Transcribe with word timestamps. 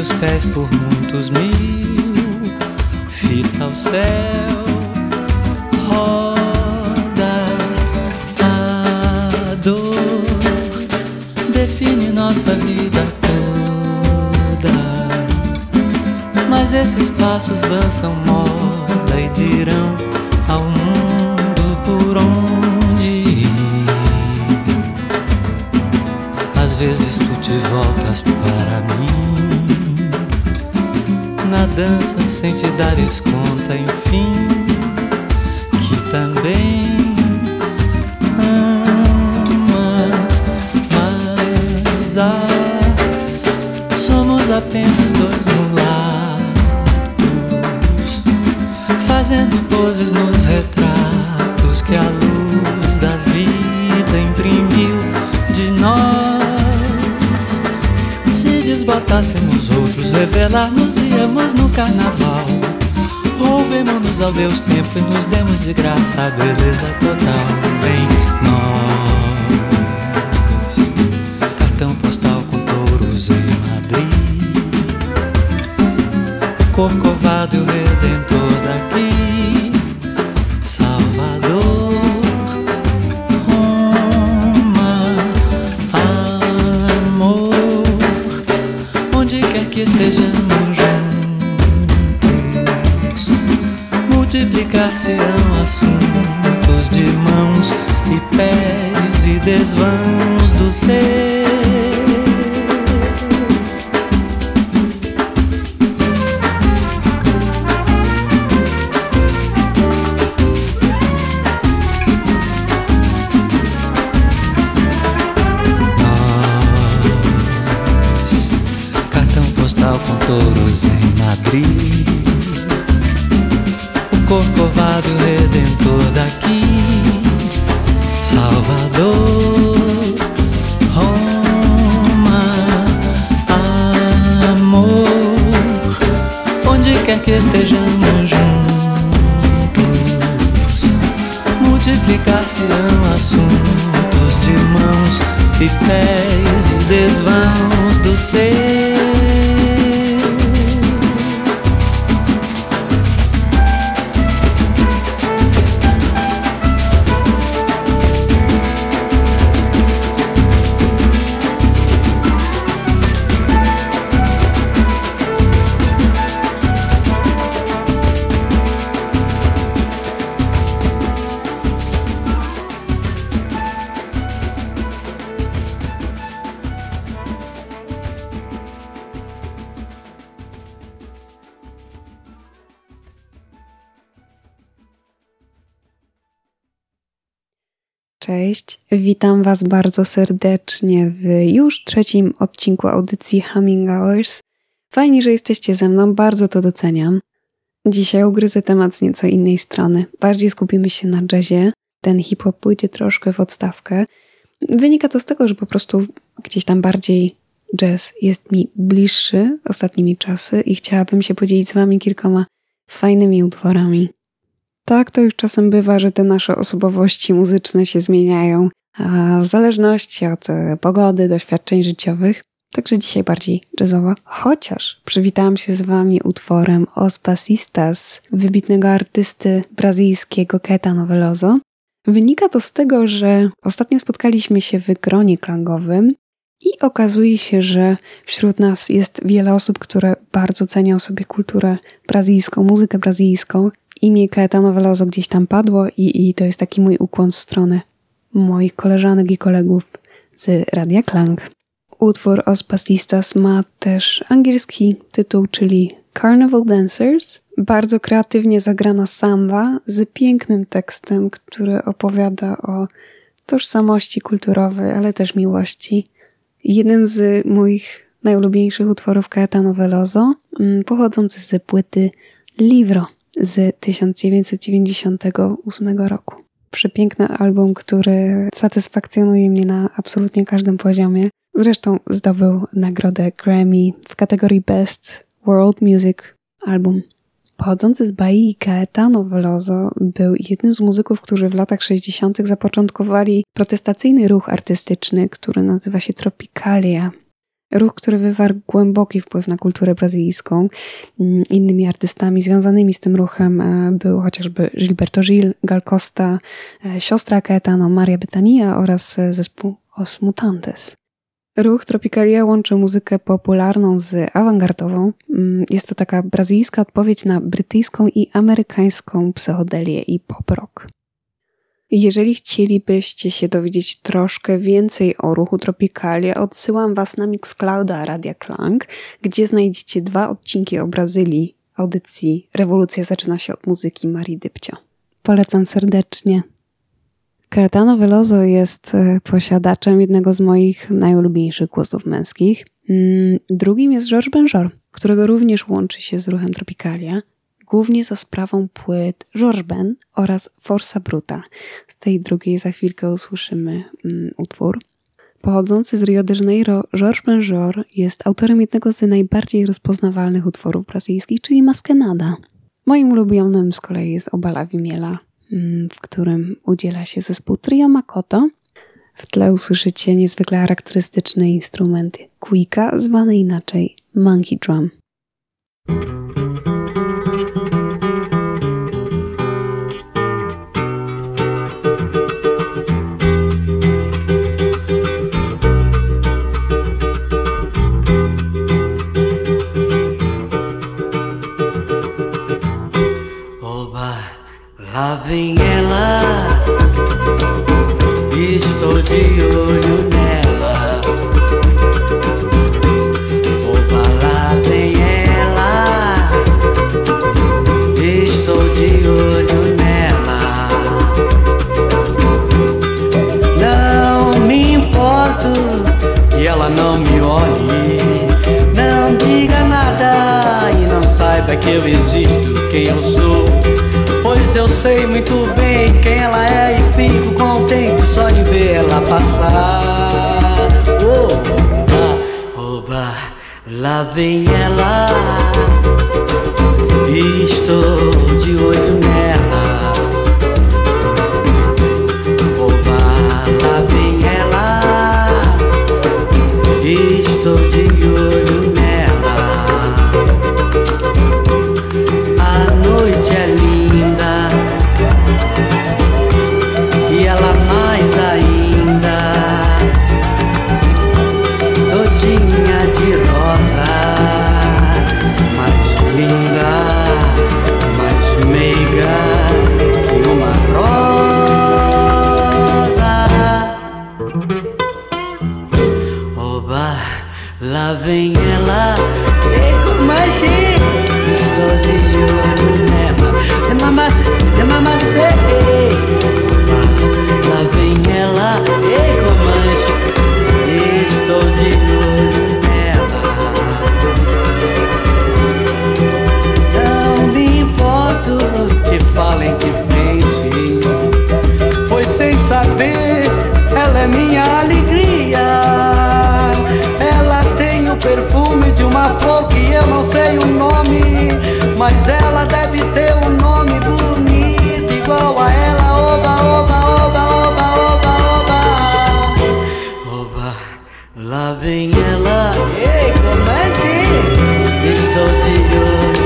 os 0.00 0.12
pés 0.14 0.44
por 0.46 0.68
muitos 0.72 1.30
mil, 1.30 2.52
fita 3.08 3.64
ao 3.64 3.74
céu, 3.74 4.23
de 66.16 66.63
Cześć, 188.26 188.80
witam 188.92 189.42
Was 189.42 189.62
bardzo 189.62 190.04
serdecznie 190.04 191.10
w 191.10 191.24
już 191.52 191.84
trzecim 191.84 192.34
odcinku 192.38 192.88
audycji 192.88 193.40
Humming 193.40 193.88
Hours. 193.88 194.40
Fajnie, 194.90 195.22
że 195.22 195.32
jesteście 195.32 195.74
ze 195.74 195.88
mną, 195.88 196.14
bardzo 196.14 196.48
to 196.48 196.60
doceniam. 196.60 197.20
Dzisiaj 197.86 198.24
ugryzę 198.24 198.62
temat 198.62 198.94
z 198.94 199.02
nieco 199.02 199.26
innej 199.26 199.58
strony. 199.58 200.06
Bardziej 200.20 200.50
skupimy 200.50 200.90
się 200.90 201.08
na 201.08 201.18
jazzie. 201.32 201.72
Ten 202.00 202.22
hip-hop 202.22 202.58
pójdzie 202.58 202.88
troszkę 202.88 203.32
w 203.32 203.40
odstawkę. 203.40 204.06
Wynika 204.68 205.08
to 205.08 205.20
z 205.20 205.24
tego, 205.24 205.48
że 205.48 205.54
po 205.54 205.66
prostu 205.66 206.06
gdzieś 206.42 206.64
tam 206.64 206.80
bardziej 206.80 207.36
jazz 207.76 208.12
jest 208.22 208.52
mi 208.52 208.70
bliższy 208.76 209.58
ostatnimi 209.64 210.16
czasy 210.16 210.60
i 210.60 210.74
chciałabym 210.74 211.22
się 211.22 211.34
podzielić 211.34 211.68
z 211.68 211.74
Wami 211.74 211.98
kilkoma 211.98 212.46
fajnymi 212.90 213.44
utworami. 213.44 214.08
Tak 214.84 215.10
to 215.10 215.20
już 215.20 215.34
czasem 215.36 215.70
bywa, 215.70 215.98
że 215.98 216.12
te 216.12 216.24
nasze 216.24 216.56
osobowości 216.56 217.34
muzyczne 217.34 217.86
się 217.86 218.00
zmieniają, 218.00 218.68
w 219.40 219.46
zależności 219.46 220.26
od 220.26 220.50
e, 220.50 220.76
pogody, 220.80 221.28
doświadczeń 221.28 221.82
życiowych. 221.82 222.42
Także 222.72 222.98
dzisiaj 222.98 223.24
bardziej 223.24 223.62
jazzowa, 223.80 224.14
chociaż 224.24 225.00
przywitałam 225.04 225.56
się 225.56 225.74
z 225.74 225.82
Wami 225.82 226.20
utworem 226.24 226.86
Os 226.94 227.18
Passistas 227.18 228.22
wybitnego 228.32 228.88
artysty 228.88 229.62
brazylijskiego 229.76 230.60
Caetano 230.60 231.06
Veloso. 231.06 231.58
Wynika 232.06 232.48
to 232.48 232.60
z 232.60 232.72
tego, 232.72 233.08
że 233.08 233.50
ostatnio 233.62 233.98
spotkaliśmy 233.98 234.60
się 234.60 234.80
w 234.80 234.86
gronie 235.00 235.38
klangowym 235.38 236.12
i 236.60 236.80
okazuje 236.80 237.38
się, 237.38 237.62
że 237.62 237.96
wśród 238.24 238.60
nas 238.60 238.88
jest 238.88 239.20
wiele 239.24 239.54
osób, 239.54 239.78
które 239.78 240.16
bardzo 240.32 240.66
cenią 240.66 240.98
sobie 240.98 241.24
kulturę 241.24 241.76
brazylijską, 242.08 242.64
muzykę 242.64 242.98
brazylijską. 242.98 243.70
Imię 244.04 244.28
Caetano 244.28 244.72
Veloso 244.72 245.06
gdzieś 245.06 245.28
tam 245.28 245.46
padło 245.46 245.86
i, 245.96 246.28
i 246.28 246.34
to 246.34 246.44
jest 246.44 246.58
taki 246.58 246.80
mój 246.80 246.96
ukłon 247.00 247.32
w 247.32 247.36
stronę 247.36 247.80
moich 248.34 248.74
koleżanek 248.74 249.30
i 249.30 249.38
kolegów 249.38 249.92
z 250.36 250.68
Radia 250.72 251.02
Klang. 251.02 251.50
Utwór 251.98 252.42
Os 252.46 252.62
Pastistas 252.62 253.34
ma 253.34 253.64
też 253.78 254.24
angielski 254.28 254.96
tytuł, 255.12 255.46
czyli 255.46 255.90
Carnival 256.20 256.64
Dancers. 256.64 257.40
Bardzo 257.58 258.00
kreatywnie 258.00 258.60
zagrana 258.60 259.06
samba 259.06 259.78
z 259.86 260.08
pięknym 260.12 260.66
tekstem, 260.66 261.30
który 261.30 261.82
opowiada 261.82 262.56
o 262.56 262.88
tożsamości 263.46 264.20
kulturowej, 264.20 264.92
ale 264.92 265.12
też 265.12 265.34
miłości. 265.34 266.06
Jeden 266.64 267.06
z 267.06 267.46
moich 267.46 268.06
najulubieńszych 268.24 268.88
utworów 268.88 269.28
Caetano 269.28 269.74
Veloso, 269.74 270.34
mm, 270.60 270.84
pochodzący 270.84 271.40
z 271.40 271.62
płyty 271.62 272.10
Livro 272.58 273.06
z 273.40 273.80
1998 273.80 275.98
roku. 275.98 276.34
przepiękny 276.70 277.28
album, 277.28 277.74
który 277.74 278.48
satysfakcjonuje 278.54 279.50
mnie 279.50 279.66
na 279.66 279.90
absolutnie 279.96 280.44
każdym 280.44 280.78
poziomie. 280.78 281.28
Zresztą 281.54 281.98
zdobył 282.10 282.60
nagrodę 282.72 283.32
Grammy 283.44 283.90
w 284.08 284.16
kategorii 284.16 284.60
Best 284.60 285.26
World 285.46 285.82
Music 285.82 286.16
Album. 286.66 287.02
Pochodzący 287.56 288.08
z 288.08 288.12
Bahii, 288.12 288.56
Gaetano 288.66 289.24
Veloso 289.24 289.90
był 290.00 290.34
jednym 290.50 290.74
z 290.74 290.80
muzyków, 290.80 291.20
którzy 291.20 291.48
w 291.48 291.54
latach 291.54 291.82
60. 291.82 292.38
zapoczątkowali 292.38 293.44
protestacyjny 293.52 294.28
ruch 294.28 294.48
artystyczny, 294.48 295.28
który 295.28 295.62
nazywa 295.62 296.00
się 296.00 296.12
Tropicalia. 296.12 297.10
Ruch, 297.72 297.94
który 297.94 298.18
wywarł 298.18 298.54
głęboki 298.68 299.20
wpływ 299.20 299.48
na 299.48 299.56
kulturę 299.56 299.94
brazylijską. 299.94 300.68
Mm, 301.20 301.42
innymi 301.50 301.86
artystami 301.86 302.42
związanymi 302.42 302.94
z 302.94 303.00
tym 303.00 303.16
ruchem 303.16 303.60
e, 303.60 303.92
był 303.92 304.20
chociażby 304.20 304.70
Gilberto 304.78 305.20
Gil, 305.20 305.54
Gal 305.64 305.82
Costa, 305.82 306.38
e, 306.84 307.00
siostra 307.00 307.40
Caetano, 307.40 307.88
Maria 307.88 308.18
Betania 308.18 308.76
oraz 308.76 309.18
e, 309.18 309.32
zespół 309.32 309.74
Os 309.96 310.22
Mutantes. 310.22 310.96
Ruch 311.56 311.84
Tropicalia 311.84 312.44
łączy 312.44 312.76
muzykę 312.76 313.18
popularną 313.18 313.98
z 313.98 314.36
awangardową. 314.36 315.12
Mm, 315.30 315.64
jest 315.70 315.88
to 315.88 315.94
taka 315.94 316.22
brazylijska 316.22 316.82
odpowiedź 316.82 317.24
na 317.24 317.40
brytyjską 317.40 318.08
i 318.08 318.30
amerykańską 318.32 319.32
psychodelię 319.32 320.02
i 320.02 320.20
pop 320.20 320.50
rock. 320.50 320.88
Jeżeli 321.96 322.34
chcielibyście 322.34 323.30
się 323.30 323.48
dowiedzieć 323.48 323.96
troszkę 323.96 324.58
więcej 324.58 325.16
o 325.18 325.34
ruchu 325.34 325.58
Tropicalia, 325.58 326.34
odsyłam 326.34 326.94
Was 326.94 327.16
na 327.16 327.26
Mixclouda 327.26 328.04
Radia 328.04 328.34
Klang, 328.34 328.86
gdzie 329.22 329.46
znajdziecie 329.46 330.02
dwa 330.02 330.28
odcinki 330.28 330.78
o 330.78 330.86
Brazylii 330.86 331.56
audycji 331.76 332.48
Rewolucja 332.54 333.04
zaczyna 333.04 333.38
się 333.38 333.52
od 333.52 333.66
muzyki 333.66 334.08
Marii 334.08 334.38
Dybcia. 334.38 334.76
Polecam 335.22 335.66
serdecznie. 335.66 336.42
Caetano 337.48 337.96
Veloso 337.96 338.42
jest 338.42 338.94
e, 338.94 339.18
posiadaczem 339.24 340.00
jednego 340.00 340.32
z 340.32 340.40
moich 340.40 340.90
najulubieńszych 340.90 341.70
głosów 341.70 342.06
męskich. 342.06 342.66
Mm, 342.88 343.38
drugim 343.50 343.92
jest 343.92 344.08
Georges 344.08 344.30
Benjor, 344.30 344.70
którego 344.90 345.26
również 345.26 345.68
łączy 345.68 346.00
się 346.00 346.18
z 346.18 346.28
ruchem 346.28 346.52
Tropicalia, 346.52 347.22
głównie 347.74 348.04
za 348.04 348.16
sprawą 348.16 348.68
płyt 348.68 349.26
Georges 349.36 349.62
Ben 349.62 349.96
oraz 350.16 350.50
Forza 350.60 351.00
Bruta. 351.00 351.42
Z 351.88 351.96
tej 351.96 352.20
drugiej 352.20 352.58
za 352.58 352.70
chwilkę 352.70 353.12
usłyszymy 353.12 353.84
mm, 354.04 354.30
utwór. 354.36 354.78
Pochodzący 355.40 355.98
z 355.98 356.02
Rio 356.02 356.22
de 356.22 356.34
Janeiro, 356.34 356.84
Georges 356.96 357.24
Benjor 357.24 357.84
jest 357.96 358.26
autorem 358.26 358.60
jednego 358.60 358.92
z 358.92 359.02
najbardziej 359.02 359.66
rozpoznawalnych 359.66 360.46
utworów 360.46 360.86
brazylijskich, 360.86 361.40
czyli 361.40 361.62
Maskenada. 361.62 362.36
Moim 362.86 363.12
ulubionym 363.12 363.72
z 363.72 363.80
kolei 363.80 364.12
jest 364.12 364.28
Obala 364.32 364.66
Wimiela, 364.66 365.18
Mm, 365.52 365.88
w 365.88 366.00
którym 366.00 366.56
udziela 366.66 367.04
się 367.04 367.20
zespół 367.20 367.56
Trio 367.56 367.88
Makoto. 367.88 368.48
W 369.14 369.26
tle 369.26 369.52
usłyszycie 369.52 370.14
niezwykle 370.14 370.58
charakterystyczny 370.58 371.50
instrument 371.50 372.18
kuika, 372.38 372.98
zwany 372.98 373.36
inaczej 373.36 373.96
monkey 374.14 374.58
drum. 374.58 374.90
Vem 395.04 395.54
ela, 395.58 396.18
estou 398.32 399.02
de 399.02 399.42
olho 399.54 400.08
nela. 400.08 401.00
Opa, 403.68 404.02
lá 404.22 404.58
vem 404.66 404.94
ela, 405.28 406.30
estou 408.02 408.62
de 408.70 409.06
olho 409.06 409.76
nela. 409.76 410.68
Não 413.60 414.40
me 414.40 414.72
importo 414.72 415.52
e 416.38 416.46
ela 416.46 416.70
não 416.70 416.98
me 416.98 417.20
olhe. 417.20 417.98
Não 418.74 419.14
diga 419.16 419.64
nada 419.64 420.70
e 420.72 420.86
não 420.86 421.02
saiba 421.02 421.54
que 421.56 421.70
eu 421.70 421.86
existo, 421.86 422.54
quem 422.70 422.88
eu 422.88 423.02
sou. 423.02 423.23
Sei 424.84 425.06
muito 425.06 425.46
bem 425.54 425.98
quem 426.02 426.18
ela 426.18 426.44
é 426.44 426.78
e 426.78 426.92
fico 426.92 427.34
contente 427.36 428.06
só 428.06 428.28
de 428.28 428.42
ver 428.42 428.74
ela 428.74 429.00
passar. 429.00 430.68
Oba, 431.00 432.62
oba, 432.62 433.14
lá 433.66 434.02
vem 434.14 434.44
ela. 434.44 435.06
Estou 437.08 438.10
de 438.42 438.62
olho 438.62 439.00
nela. 439.00 439.63
Mas 511.76 512.08
ela 512.08 512.44
deve 512.44 512.78
ter 512.92 513.14
um 513.14 513.30
nome 513.30 513.78
bonito 513.80 514.92
igual 514.92 515.38
a 515.38 515.50
ela. 515.52 516.14
Oba, 516.14 516.34
oba, 516.42 516.78
oba, 517.04 517.22
oba, 517.46 517.66
oba, 517.92 518.12
oba. 518.38 518.60
Oba, 520.10 520.54
lá 521.16 521.52
vem 521.54 521.90
ela. 521.90 522.52
Ei, 522.76 523.12
como 523.12 523.44
que 524.82 524.88
estou 524.92 525.28
de 525.40 525.54
olho 525.78 526.23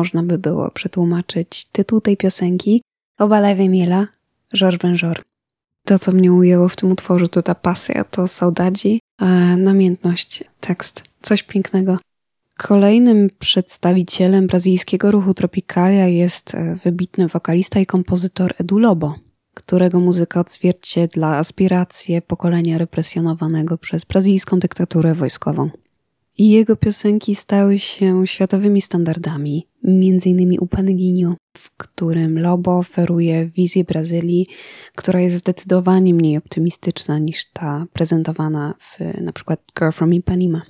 można 0.00 0.22
by 0.22 0.38
było 0.38 0.70
przetłumaczyć 0.70 1.64
tytuł 1.64 2.00
tej 2.00 2.16
piosenki. 2.16 2.82
Obalewie 3.18 3.68
Miela, 3.68 4.06
Georges 4.56 4.80
Benjor. 4.82 5.22
To, 5.84 5.98
co 5.98 6.12
mnie 6.12 6.32
ujęło 6.32 6.68
w 6.68 6.76
tym 6.76 6.92
utworze, 6.92 7.28
to 7.28 7.42
ta 7.42 7.54
pasja, 7.54 8.04
to 8.04 8.28
saudadzi, 8.28 9.00
namiętność, 9.56 10.44
tekst. 10.60 11.02
Coś 11.22 11.42
pięknego. 11.42 11.98
Kolejnym 12.58 13.28
przedstawicielem 13.38 14.46
brazylijskiego 14.46 15.10
ruchu 15.10 15.34
Tropicalia 15.34 16.06
jest 16.06 16.54
e, 16.54 16.78
wybitny 16.84 17.26
wokalista 17.26 17.80
i 17.80 17.86
kompozytor 17.86 18.54
Edu 18.60 18.78
Lobo, 18.78 19.14
którego 19.54 20.00
muzyka 20.00 20.40
odzwierciedla 20.40 21.36
aspiracje 21.36 22.22
pokolenia 22.22 22.78
represjonowanego 22.78 23.78
przez 23.78 24.04
brazylijską 24.04 24.58
dyktaturę 24.58 25.14
wojskową. 25.14 25.70
I 26.38 26.50
jego 26.50 26.76
piosenki 26.76 27.34
stały 27.34 27.78
się 27.78 28.26
światowymi 28.26 28.82
standardami, 28.82 29.66
m.in. 29.84 30.58
u 30.60 30.66
Paneginiu, 30.66 31.34
w 31.56 31.76
którym 31.76 32.38
Lobo 32.38 32.78
oferuje 32.78 33.46
wizję 33.46 33.84
Brazylii, 33.84 34.46
która 34.94 35.20
jest 35.20 35.36
zdecydowanie 35.36 36.14
mniej 36.14 36.36
optymistyczna 36.36 37.18
niż 37.18 37.44
ta 37.52 37.86
prezentowana 37.92 38.74
w 38.78 39.00
np. 39.00 39.56
Girl 39.78 39.90
from 39.92 40.14
Ipanema. 40.14 40.62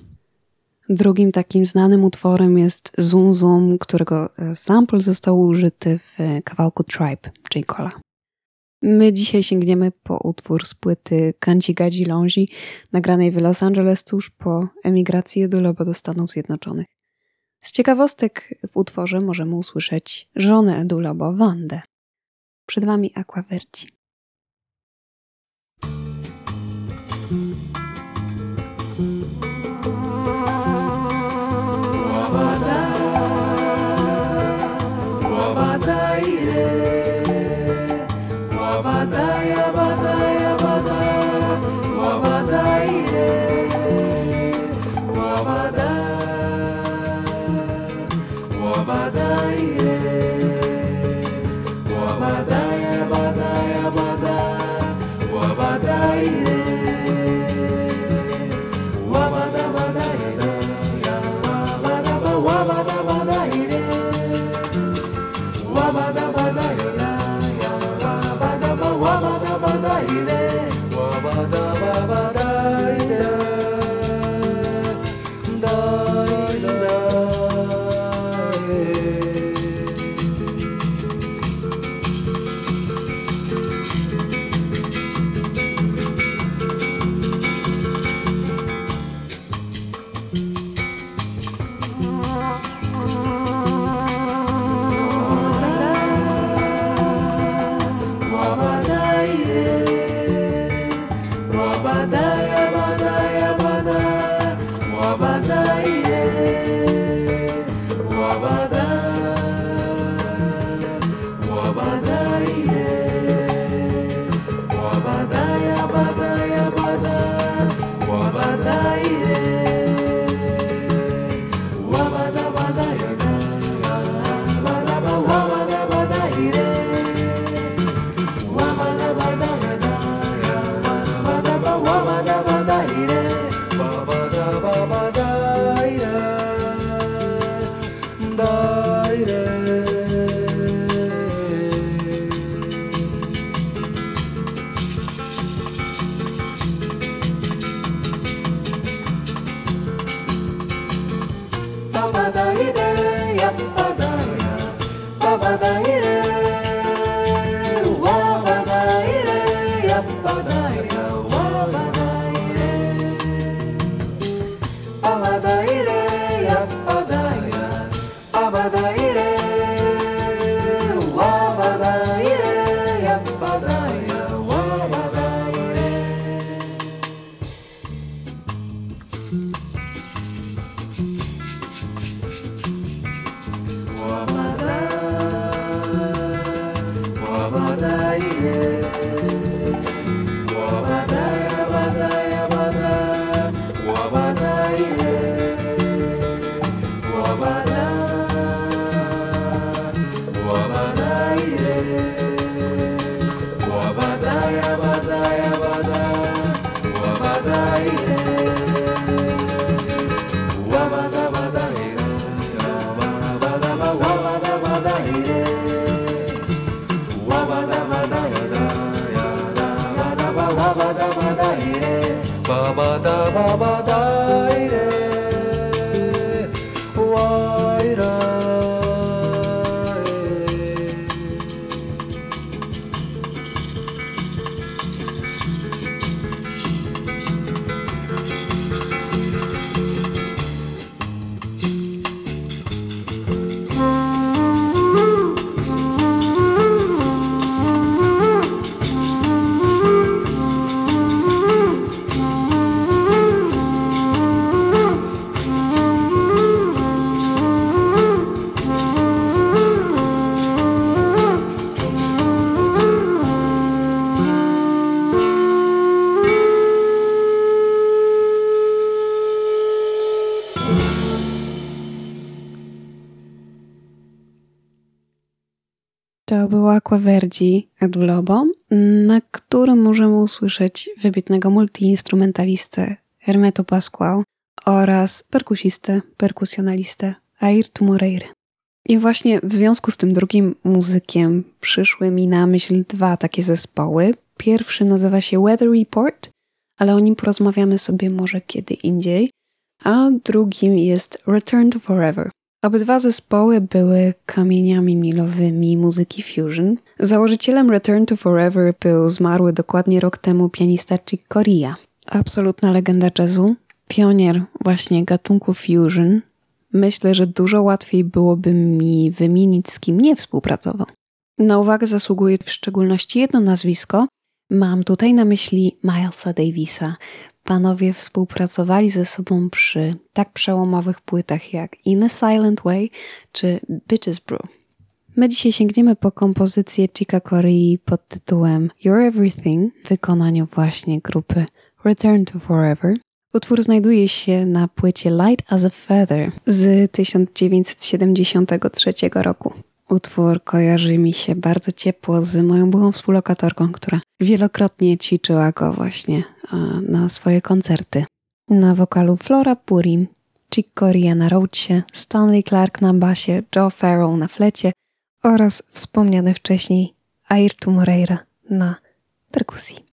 Drugim 0.89 1.31
takim 1.31 1.65
znanym 1.65 2.03
utworem 2.03 2.57
jest 2.57 2.91
Zoom 2.97 3.33
Zoom, 3.33 3.77
którego 3.77 4.29
e, 4.37 4.55
sample 4.55 5.01
został 5.01 5.41
użyty 5.41 5.99
w 5.99 6.17
kawałku 6.43 6.83
Tribe 6.83 7.31
J. 7.55 7.65
Cola. 7.65 7.91
My 8.81 9.13
dzisiaj 9.13 9.43
sięgniemy 9.43 9.91
po 10.03 10.17
utwór 10.17 10.65
z 10.65 10.73
płyty 10.73 11.33
Kanji 11.39 11.73
Gaji 11.73 12.05
Longi, 12.05 12.49
nagranej 12.91 13.31
w 13.31 13.41
Los 13.41 13.63
Angeles 13.63 14.03
tuż 14.03 14.29
po 14.29 14.67
emigracji 14.83 15.43
Edulobo 15.43 15.85
do 15.85 15.93
Stanów 15.93 16.31
Zjednoczonych. 16.31 16.87
Z 17.61 17.71
ciekawostek 17.71 18.59
w 18.71 18.77
utworze 18.77 19.19
możemy 19.19 19.55
usłyszeć 19.55 20.29
żonę 20.35 20.77
Edulobo, 20.77 21.33
Wandę. 21.33 21.81
Przed 22.65 22.85
Wami 22.85 23.11
Aquaverci. 23.15 24.00
ba 223.29 223.55
ba 223.61 223.83
ba 223.85 223.90
Aquaverdi 277.41 277.69
Edulobo, 277.81 278.45
na 279.07 279.21
którym 279.31 279.81
możemy 279.81 280.21
usłyszeć 280.21 280.89
wybitnego 280.97 281.49
multiinstrumentalistę 281.49 282.95
Hermeto 283.19 283.63
Pascual 283.63 284.23
oraz 284.65 285.23
perkusistę, 285.23 286.01
perkusjonalistę 286.17 287.15
Ayrton 287.39 287.87
Moreira. 287.87 288.27
I 288.85 288.97
właśnie 288.97 289.39
w 289.43 289.53
związku 289.53 289.91
z 289.91 289.97
tym 289.97 290.13
drugim 290.13 290.55
muzykiem 290.63 291.43
przyszły 291.59 292.11
mi 292.11 292.27
na 292.27 292.47
myśl 292.47 292.83
dwa 292.87 293.17
takie 293.17 293.43
zespoły. 293.43 294.13
Pierwszy 294.37 294.85
nazywa 294.85 295.21
się 295.21 295.43
Weather 295.43 295.71
Report, 295.71 296.29
ale 296.77 296.95
o 296.95 296.99
nim 296.99 297.15
porozmawiamy 297.15 297.79
sobie 297.79 298.09
może 298.09 298.41
kiedy 298.41 298.73
indziej, 298.73 299.31
a 299.83 300.09
drugim 300.23 300.77
jest 300.77 301.17
Return 301.27 301.69
to 301.69 301.79
Forever. 301.79 302.29
Obydwa 302.61 302.99
zespoły 302.99 303.61
były 303.61 304.13
kamieniami 304.25 304.95
milowymi 304.95 305.77
muzyki 305.77 306.23
fusion. 306.23 306.77
Założycielem 306.99 307.71
Return 307.71 308.05
to 308.05 308.15
Forever 308.15 308.73
był 308.79 309.09
zmarły 309.09 309.53
dokładnie 309.53 309.99
rok 309.99 310.17
temu 310.17 310.49
pianista 310.49 310.97
Chick 311.09 311.27
Corea. 311.27 311.75
Absolutna 312.07 312.71
legenda 312.71 313.09
jazzu, 313.19 313.55
pionier 313.87 314.43
właśnie 314.63 315.05
gatunku 315.05 315.53
fusion. 315.53 316.21
Myślę, 316.73 317.15
że 317.15 317.27
dużo 317.27 317.61
łatwiej 317.61 318.03
byłoby 318.03 318.53
mi 318.53 319.11
wymienić, 319.11 319.71
z 319.71 319.79
kim 319.79 320.01
nie 320.01 320.15
współpracował. 320.15 320.87
Na 321.37 321.59
uwagę 321.59 321.87
zasługuje 321.87 322.37
w 322.37 322.51
szczególności 322.51 323.19
jedno 323.19 323.39
nazwisko. 323.39 324.07
Mam 324.49 324.83
tutaj 324.83 325.13
na 325.13 325.25
myśli 325.25 325.77
Milesa 325.83 326.33
Davisa, 326.33 326.95
Panowie 327.43 327.93
współpracowali 327.93 328.89
ze 328.89 329.05
sobą 329.05 329.49
przy 329.49 329.95
tak 330.13 330.33
przełomowych 330.33 331.01
płytach 331.01 331.53
jak 331.53 331.85
In 331.85 332.03
a 332.03 332.09
Silent 332.09 332.61
Way 332.61 332.89
czy 333.31 333.59
Bitches 333.87 334.19
Brew. 334.19 334.41
My 335.15 335.29
dzisiaj 335.29 335.51
sięgniemy 335.51 335.95
po 335.95 336.11
kompozycję 336.11 336.87
Chica 336.97 337.19
Corey 337.19 337.79
pod 337.85 338.07
tytułem 338.07 338.69
You're 338.85 339.07
Everything 339.07 339.73
w 339.85 339.89
wykonaniu 339.89 340.45
właśnie 340.45 341.01
grupy 341.01 341.45
Return 341.85 342.25
to 342.25 342.39
Forever. 342.39 342.97
Utwór 343.33 343.63
znajduje 343.63 344.09
się 344.09 344.45
na 344.45 344.67
płycie 344.67 345.09
Light 345.09 345.53
as 345.53 345.65
a 345.65 345.69
Feather 345.69 346.31
z 346.45 346.91
1973 346.91 348.93
roku. 349.13 349.53
Utwór 349.89 350.43
kojarzy 350.43 350.97
mi 350.97 351.13
się 351.13 351.35
bardzo 351.35 351.71
ciepło 351.71 352.23
z 352.23 352.37
moją 352.37 352.71
byłą 352.71 352.91
współlokatorką, 352.91 353.71
która 353.71 354.01
wielokrotnie 354.21 354.97
ćwiczyła 354.97 355.51
go 355.51 355.73
właśnie 355.73 356.23
na 356.89 357.09
swoje 357.09 357.41
koncerty. 357.41 358.05
Na 358.49 358.75
wokalu 358.75 359.17
Flora 359.17 359.55
Purim, 359.55 360.07
Chick 360.53 360.73
Corea 360.79 361.15
na 361.15 361.29
roadsie, 361.29 361.83
Stanley 361.93 362.43
Clark 362.43 362.81
na 362.81 362.93
basie, 362.93 363.43
Joe 363.55 363.69
Farrell 363.69 364.17
na 364.17 364.27
flecie 364.27 364.71
oraz 365.23 365.63
wspomniany 365.71 366.33
wcześniej 366.33 366.93
Ayrton 367.29 367.73
Moreira 367.73 368.17
na 368.49 368.75
perkusji. 369.31 369.90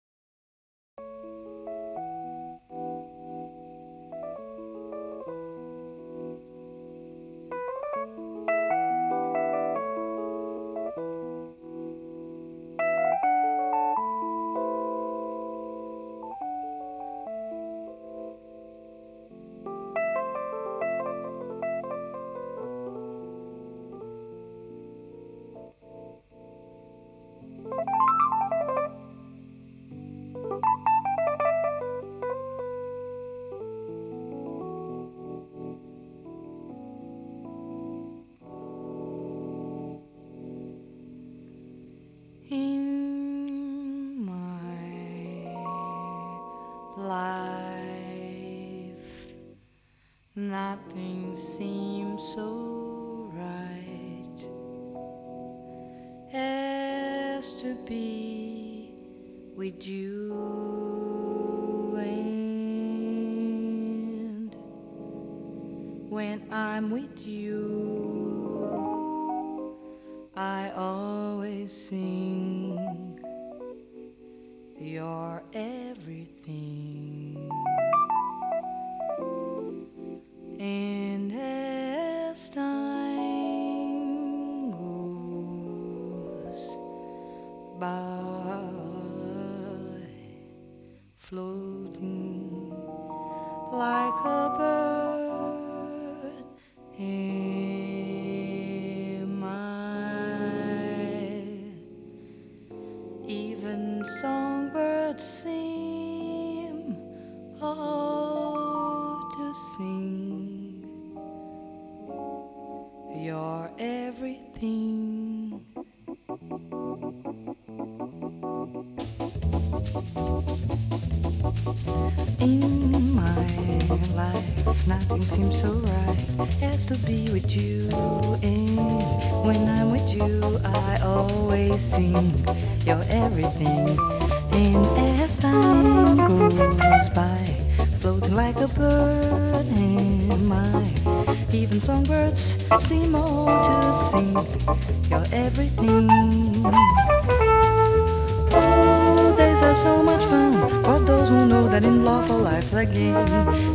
Love 152.03 152.27
for 152.27 152.37
life's 152.37 152.73
a 152.73 152.85
game. 152.85 153.13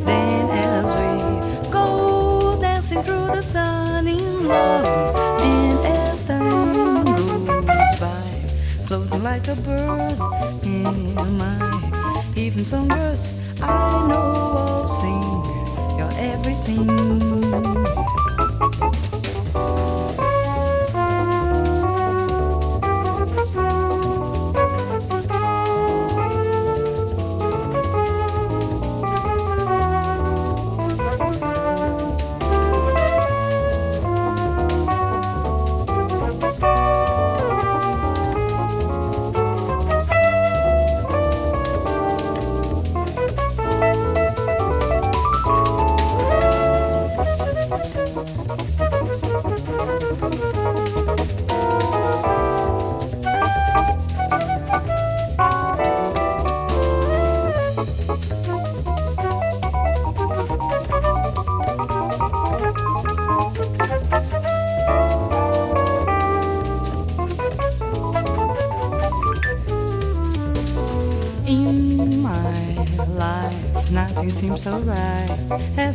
Then 0.04 0.50
as 0.50 0.86
we 0.98 1.70
go 1.70 2.58
dancing 2.60 3.02
through 3.02 3.26
the 3.26 3.42
sun 3.42 4.06
in 4.06 4.48
love, 4.48 4.86
and 5.40 5.86
as 5.86 6.24
time 6.24 7.04
goes 7.04 8.00
by, 8.00 8.22
floating 8.86 9.22
like 9.22 9.48
a 9.48 9.56
bird 9.56 10.18
in 10.64 11.14
my 11.38 11.70
even 12.36 12.64
songbirds 12.64 13.34
I 13.62 14.06
know 14.08 14.16
all 14.16 14.88
sing 14.88 15.98
you're 15.98 16.10
everything. 16.18 16.88
everything 16.88 18.19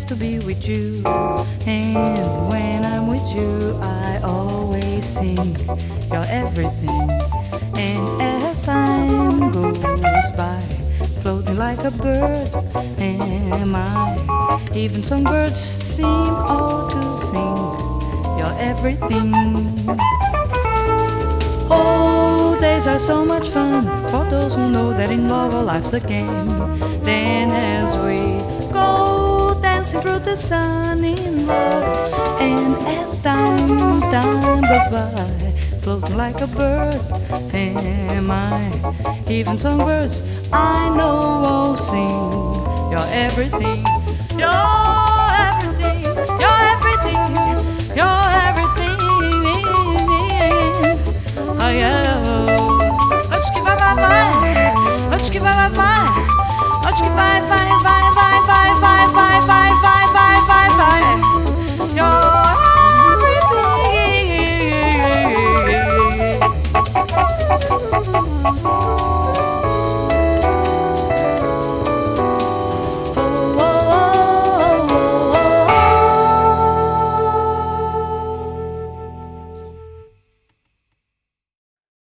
to 0.07 0.15
be 0.15 0.37
with 0.39 0.67
you. 0.67 1.01
And 1.65 2.47
when 2.47 2.85
I'm 2.85 3.07
with 3.07 3.25
you, 3.33 3.75
I 3.81 4.19
always 4.23 5.03
sing. 5.03 5.55
You're 6.11 6.29
everything. 6.29 7.09
And 7.75 8.21
as 8.21 8.63
time 8.63 9.51
goes 9.51 9.79
by, 10.37 10.61
floating 11.21 11.57
like 11.57 11.83
a 11.83 11.91
bird, 11.91 12.47
am 12.99 13.75
I? 13.75 14.69
Even 14.75 15.01
some 15.01 15.23
birds 15.23 15.59
seem 15.59 16.05
all 16.05 16.89
to 16.91 17.25
sing. 17.25 18.37
You're 18.37 18.55
everything. 18.59 19.33
Oh, 21.71 22.57
days 22.61 22.85
are 22.85 22.99
so 22.99 23.25
much 23.25 23.49
fun 23.49 23.85
for 24.09 24.23
those 24.29 24.53
who 24.53 24.69
know 24.69 24.93
that 24.93 25.09
in 25.09 25.27
love 25.27 25.55
all 25.55 25.63
life's 25.63 25.93
a 25.93 25.99
game. 25.99 26.47
Then 27.03 27.49
as 27.49 27.97
we 28.05 28.54
dancing 29.85 30.01
through 30.01 30.19
the 30.19 30.35
sun 30.35 31.03
in 31.03 31.45
love, 31.45 32.41
and 32.41 32.75
as 32.87 33.19
time, 33.19 34.01
time 34.11 34.61
goes 34.61 34.87
by, 34.91 35.51
floating 35.81 36.17
like 36.17 36.41
a 36.41 36.47
bird, 36.47 36.99
am 37.53 38.31
I? 38.31 38.71
Even 39.27 39.59
songbirds 39.59 40.23
I 40.51 40.89
know 40.97 41.41
will 41.41 41.75
sing. 41.77 41.99
You're 42.91 43.09
everything. 43.11 43.85
You're 44.39 44.49
everything. 45.53 46.03
You're 46.41 46.61
everything. 46.73 47.21
You're 47.95 48.29
everything. 48.49 48.97
Oh 51.61 51.69
yeah. 51.69 53.29
Let's 53.29 53.49
give 53.51 53.63
bye 53.63 53.75
bye 53.75 53.95
bye. 53.95 55.07
Let's 55.11 55.29
give 55.29 55.43
bye 55.43 55.69
bye 55.69 55.75
bye. 55.75 56.34
Let's 56.95 57.01
give 57.01 57.11
bye. 57.11 57.35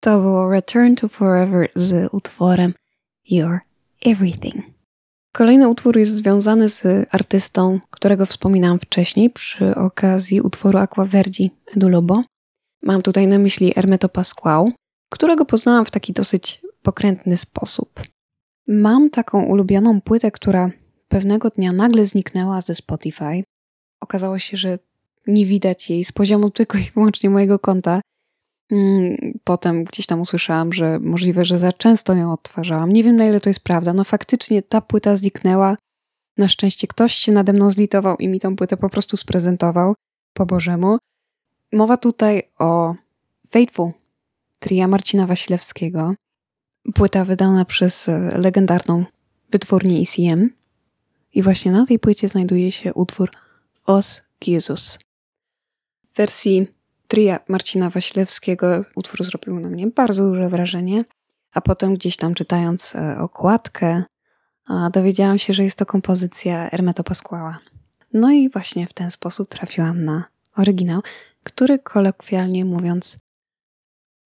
To 0.04 0.20
było 0.20 0.50
Return 0.50 0.96
to 0.96 1.08
Forever 1.08 1.68
z 1.74 2.08
utworem 2.12 2.74
You're 3.30 3.60
Everything. 4.04 4.71
Kolejny 5.32 5.68
utwór 5.68 5.98
jest 5.98 6.16
związany 6.16 6.68
z 6.68 6.84
artystą, 7.14 7.80
którego 7.90 8.26
wspominałam 8.26 8.78
wcześniej 8.78 9.30
przy 9.30 9.74
okazji 9.74 10.40
utworu 10.40 10.78
Aquaverdi 10.78 11.50
Edu 11.76 11.88
Lobo. 11.88 12.22
Mam 12.82 13.02
tutaj 13.02 13.26
na 13.26 13.38
myśli 13.38 13.72
Hermeto 13.74 14.08
Pasquale, 14.08 14.66
którego 15.10 15.44
poznałam 15.44 15.86
w 15.86 15.90
taki 15.90 16.12
dosyć 16.12 16.60
pokrętny 16.82 17.36
sposób. 17.36 18.00
Mam 18.68 19.10
taką 19.10 19.44
ulubioną 19.44 20.00
płytę, 20.00 20.30
która 20.30 20.70
pewnego 21.08 21.50
dnia 21.50 21.72
nagle 21.72 22.06
zniknęła 22.06 22.60
ze 22.60 22.74
Spotify. 22.74 23.42
Okazało 24.00 24.38
się, 24.38 24.56
że 24.56 24.78
nie 25.26 25.46
widać 25.46 25.90
jej 25.90 26.04
z 26.04 26.12
poziomu 26.12 26.50
tylko 26.50 26.78
i 26.78 26.90
wyłącznie 26.94 27.30
mojego 27.30 27.58
konta. 27.58 28.00
Mm, 28.70 29.16
potem 29.44 29.84
gdzieś 29.84 30.06
tam 30.06 30.20
usłyszałam, 30.20 30.72
że 30.72 30.98
możliwe, 30.98 31.44
że 31.44 31.58
za 31.58 31.72
często 31.72 32.14
ją 32.14 32.32
odtwarzałam. 32.32 32.92
Nie 32.92 33.04
wiem 33.04 33.16
na 33.16 33.24
ile 33.24 33.40
to 33.40 33.50
jest 33.50 33.64
prawda. 33.64 33.92
No 33.92 34.04
faktycznie 34.04 34.62
ta 34.62 34.80
płyta 34.80 35.16
zniknęła. 35.16 35.76
Na 36.38 36.48
szczęście 36.48 36.86
ktoś 36.86 37.14
się 37.14 37.32
nade 37.32 37.52
mną 37.52 37.70
zlitował 37.70 38.16
i 38.16 38.28
mi 38.28 38.40
tą 38.40 38.56
płytę 38.56 38.76
po 38.76 38.90
prostu 38.90 39.16
sprezentował 39.16 39.94
po 40.32 40.46
Bożemu. 40.46 40.98
Mowa 41.72 41.96
tutaj 41.96 42.42
o 42.58 42.94
Faithful 43.48 43.92
tria 44.58 44.88
Marcina 44.88 45.26
Wasilewskiego. 45.26 46.14
Płyta 46.94 47.24
wydana 47.24 47.64
przez 47.64 48.08
e, 48.08 48.38
legendarną 48.38 49.04
wytwórnię 49.50 50.00
ECM. 50.00 50.50
I 51.34 51.42
właśnie 51.42 51.72
na 51.72 51.86
tej 51.86 51.98
płycie 51.98 52.28
znajduje 52.28 52.72
się 52.72 52.94
utwór 52.94 53.30
Os 53.86 54.22
Jesus. 54.46 54.98
W 56.02 56.16
wersji 56.16 56.66
tria 57.12 57.40
Marcina 57.48 57.90
Wasilewskiego 57.90 58.84
utwór 58.94 59.24
zrobił 59.24 59.60
na 59.60 59.68
mnie 59.68 59.86
bardzo 59.86 60.22
duże 60.22 60.48
wrażenie, 60.48 61.02
a 61.54 61.60
potem 61.60 61.94
gdzieś 61.94 62.16
tam 62.16 62.34
czytając 62.34 62.94
e, 62.94 63.18
okładkę 63.18 64.02
dowiedziałam 64.92 65.38
się, 65.38 65.52
że 65.52 65.64
jest 65.64 65.78
to 65.78 65.86
kompozycja 65.86 66.68
Hermeto 66.70 67.04
Pasquała. 67.04 67.58
No 68.12 68.30
i 68.30 68.48
właśnie 68.48 68.86
w 68.86 68.92
ten 68.92 69.10
sposób 69.10 69.48
trafiłam 69.48 70.04
na 70.04 70.24
oryginał, 70.56 71.00
który 71.44 71.78
kolokwialnie 71.78 72.64
mówiąc 72.64 73.16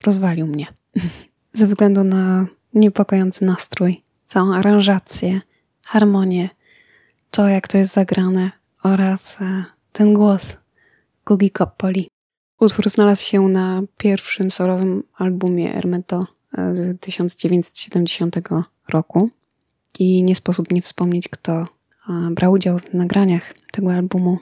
rozwalił 0.05 0.47
mnie. 0.47 0.67
Ze 1.53 1.67
względu 1.67 2.05
na 2.05 2.47
niepokojący 2.75 3.45
nastrój, 3.45 4.03
całą 4.27 4.55
aranżację, 4.55 5.41
harmonię, 5.87 6.49
to 7.31 7.49
jak 7.49 7.69
to 7.69 7.79
jest 7.79 7.93
zagrane 7.93 8.51
oraz 8.83 9.41
e, 9.41 9.65
ten 9.93 10.15
głos 10.15 10.57
Gugi 11.25 11.51
Coppoli. 11.51 12.16
Utwór 12.61 12.91
znalazł 12.91 13.25
się 13.25 13.41
na 13.41 13.83
pierwszym 13.99 14.51
solowym 14.51 15.03
albumie 15.19 15.73
Hermeto 15.73 16.27
e, 16.59 16.77
z 16.77 17.01
1970 17.01 18.37
roku 18.89 19.31
i 19.99 20.23
nie 20.23 20.35
sposób 20.37 20.71
nie 20.71 20.83
wspomnieć, 20.83 21.29
kto 21.29 21.53
e, 21.53 21.67
brał 22.31 22.53
udział 22.53 22.79
w 22.79 22.95
nagraniach 22.95 23.55
tego 23.73 23.93
albumu. 23.93 24.39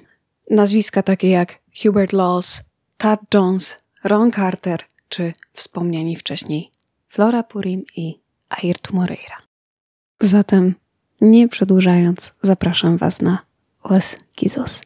Nazwiska 0.50 1.02
takie 1.02 1.28
jak 1.28 1.60
Hubert 1.82 2.12
Laws, 2.12 2.60
Tad 2.96 3.20
Jones, 3.34 3.76
Ron 4.04 4.32
Carter 4.32 4.80
czy 5.08 5.32
wspomniani 5.52 6.16
wcześniej 6.16 6.70
Flora 7.08 7.42
Purim 7.42 7.84
i 7.96 8.20
Ayrton 8.48 8.96
Moreira. 8.96 9.36
Zatem, 10.20 10.74
nie 11.20 11.48
przedłużając, 11.48 12.32
zapraszam 12.42 12.96
Was 12.96 13.22
na 13.22 13.38
Os 13.82 14.16
Kizos. 14.34 14.80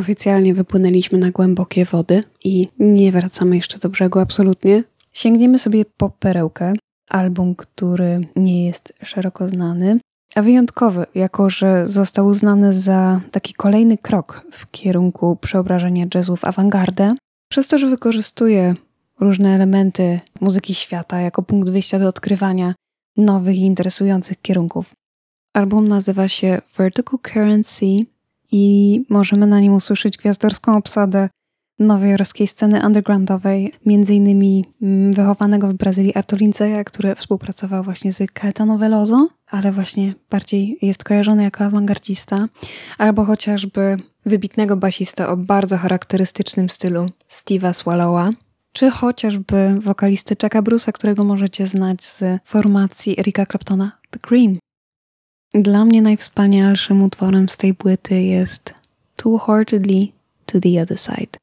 Oficjalnie 0.00 0.54
wypłynęliśmy 0.54 1.18
na 1.18 1.30
głębokie 1.30 1.84
wody 1.84 2.22
i 2.44 2.68
nie 2.78 3.12
wracamy 3.12 3.56
jeszcze 3.56 3.78
do 3.78 3.88
brzegu 3.88 4.18
absolutnie. 4.18 4.82
Sięgniemy 5.12 5.58
sobie 5.58 5.84
po 5.96 6.10
perełkę, 6.10 6.72
album, 7.10 7.54
który 7.54 8.20
nie 8.36 8.66
jest 8.66 8.92
szeroko 9.02 9.48
znany, 9.48 10.00
a 10.34 10.42
wyjątkowy, 10.42 11.06
jako 11.14 11.50
że 11.50 11.88
został 11.88 12.26
uznany 12.26 12.72
za 12.72 13.20
taki 13.30 13.54
kolejny 13.54 13.98
krok 13.98 14.46
w 14.52 14.70
kierunku 14.70 15.36
przeobrażenia 15.36 16.06
jazzu 16.14 16.36
w 16.36 16.44
awangardę, 16.44 17.14
przez 17.50 17.68
to, 17.68 17.78
że 17.78 17.86
wykorzystuje 17.86 18.74
różne 19.20 19.54
elementy 19.54 20.20
muzyki 20.40 20.74
świata 20.74 21.20
jako 21.20 21.42
punkt 21.42 21.70
wyjścia 21.70 21.98
do 21.98 22.08
odkrywania 22.08 22.74
nowych 23.16 23.56
i 23.56 23.60
interesujących 23.60 24.42
kierunków. 24.42 24.92
Album 25.54 25.88
nazywa 25.88 26.28
się 26.28 26.60
Vertical 26.76 27.18
Currency 27.18 27.86
i 28.52 29.04
możemy 29.08 29.46
na 29.46 29.60
nim 29.60 29.74
usłyszeć 29.74 30.18
gwiazdorską 30.18 30.76
obsadę 30.76 31.28
nowojorskiej 31.80 32.46
sceny 32.46 32.86
undergroundowej, 32.86 33.72
innymi 34.10 34.64
mm, 34.82 35.12
wychowanego 35.12 35.68
w 35.68 35.74
Brazylii 35.74 36.14
Artulinceja, 36.14 36.84
który 36.84 37.14
współpracował 37.14 37.84
właśnie 37.84 38.12
z 38.12 38.32
Caetano 38.32 38.78
Veloso, 38.78 39.28
ale 39.50 39.72
właśnie 39.72 40.14
bardziej 40.30 40.78
jest 40.82 41.04
kojarzony 41.04 41.42
jako 41.42 41.64
awangardzista, 41.64 42.48
albo 42.98 43.24
chociażby 43.24 43.96
wybitnego 44.26 44.76
basista 44.76 45.28
o 45.28 45.36
bardzo 45.36 45.76
charakterystycznym 45.76 46.68
stylu 46.68 47.06
Steve'a 47.28 47.74
Swallowa, 47.74 48.30
czy 48.72 48.90
chociażby 48.90 49.74
wokalisty 49.80 50.36
Chucka 50.42 50.62
Bruce'a, 50.62 50.92
którego 50.92 51.24
możecie 51.24 51.66
znać 51.66 52.04
z 52.04 52.24
formacji 52.44 53.20
Erika 53.20 53.46
Claptona 53.46 53.92
The 54.10 54.18
Cream. 54.18 54.54
Dla 55.54 55.84
mnie 55.84 56.02
najwspanialszym 56.02 57.02
utworem 57.02 57.48
z 57.48 57.56
tej 57.56 57.74
płyty 57.74 58.22
jest 58.22 58.74
Too 59.16 59.38
Heartedly 59.38 60.08
to 60.46 60.60
the 60.60 60.82
Other 60.82 60.98
Side. 60.98 61.39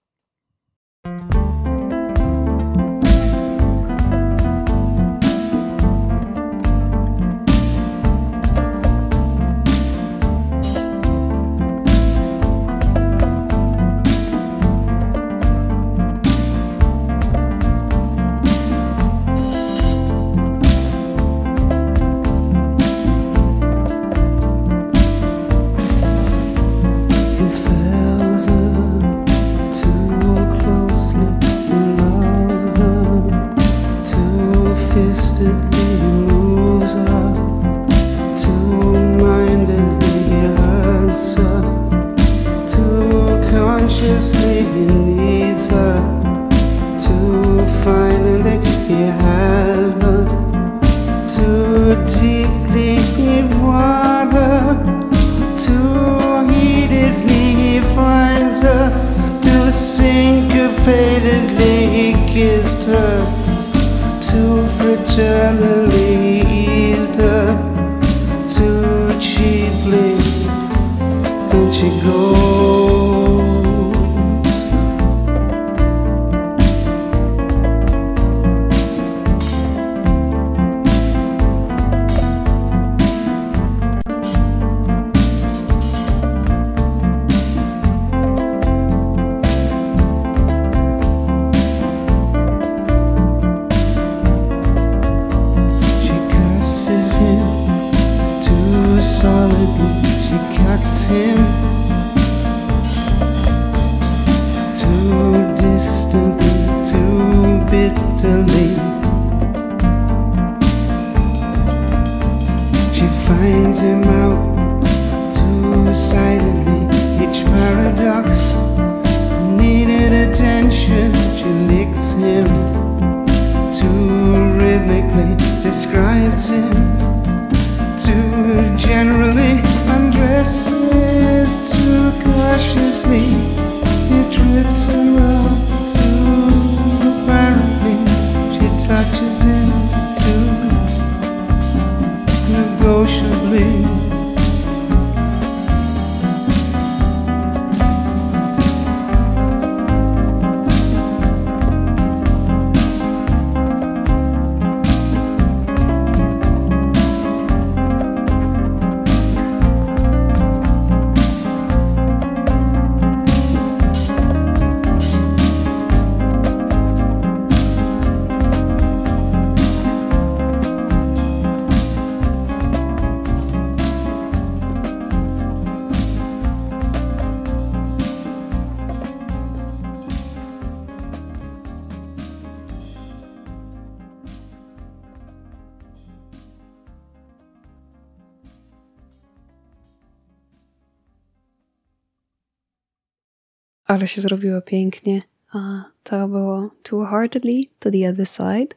Ale 193.87 194.07
się 194.07 194.21
zrobiło 194.21 194.61
pięknie. 194.61 195.21
A 195.53 195.83
to 196.03 196.27
było 196.27 196.69
Too 196.83 197.05
Heartedly 197.05 197.61
to 197.79 197.91
the 197.91 198.09
Other 198.09 198.27
Side. 198.27 198.75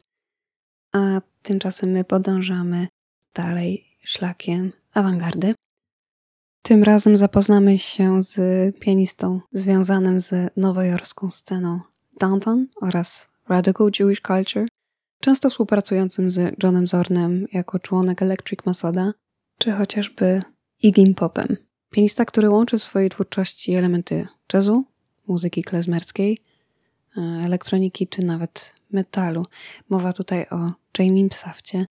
A 0.93 1.21
tymczasem 1.43 1.91
my 1.91 2.05
podążamy 2.05 2.89
dalej 3.35 3.87
szlakiem 4.05 4.73
awangardy. 4.95 5.55
Tym 6.63 6.83
razem 6.83 7.19
zapoznamy 7.19 7.79
się 7.79 8.23
z 8.23 8.41
pianistą 8.77 9.41
związanym 9.53 10.21
z 10.21 10.57
nowojorską 10.57 11.31
sceną 11.31 11.81
Downtown 12.21 12.67
oraz 12.81 13.29
Radical 13.49 13.91
Jewish 14.01 14.21
Culture, 14.21 14.69
często 15.21 15.51
współpracującym 15.51 16.31
z 16.31 16.63
Johnem 16.63 16.87
Zornem 16.87 17.47
jako 17.53 17.79
członek 17.79 18.23
Electric 18.23 18.61
Masada, 18.67 19.13
czy 19.59 19.73
chociażby 19.73 20.43
Iggy 20.83 21.15
Popem. 21.15 21.57
Pianista, 21.91 22.25
który 22.25 22.51
łączy 22.51 22.79
w 22.79 22.83
swojej 22.83 23.11
twórczości 23.11 23.75
elementy 23.75 24.29
jazzu, 24.53 24.85
muzyki 25.31 25.63
klezmerskiej, 25.63 26.39
e, 27.17 27.21
elektroniki 27.21 28.09
czy 28.09 28.25
nawet 28.25 28.73
metalu. 28.91 29.47
Mowa 29.89 30.13
tutaj 30.13 30.47
o 30.51 30.73
Jamie 30.99 31.29
Psafcie. 31.29 31.87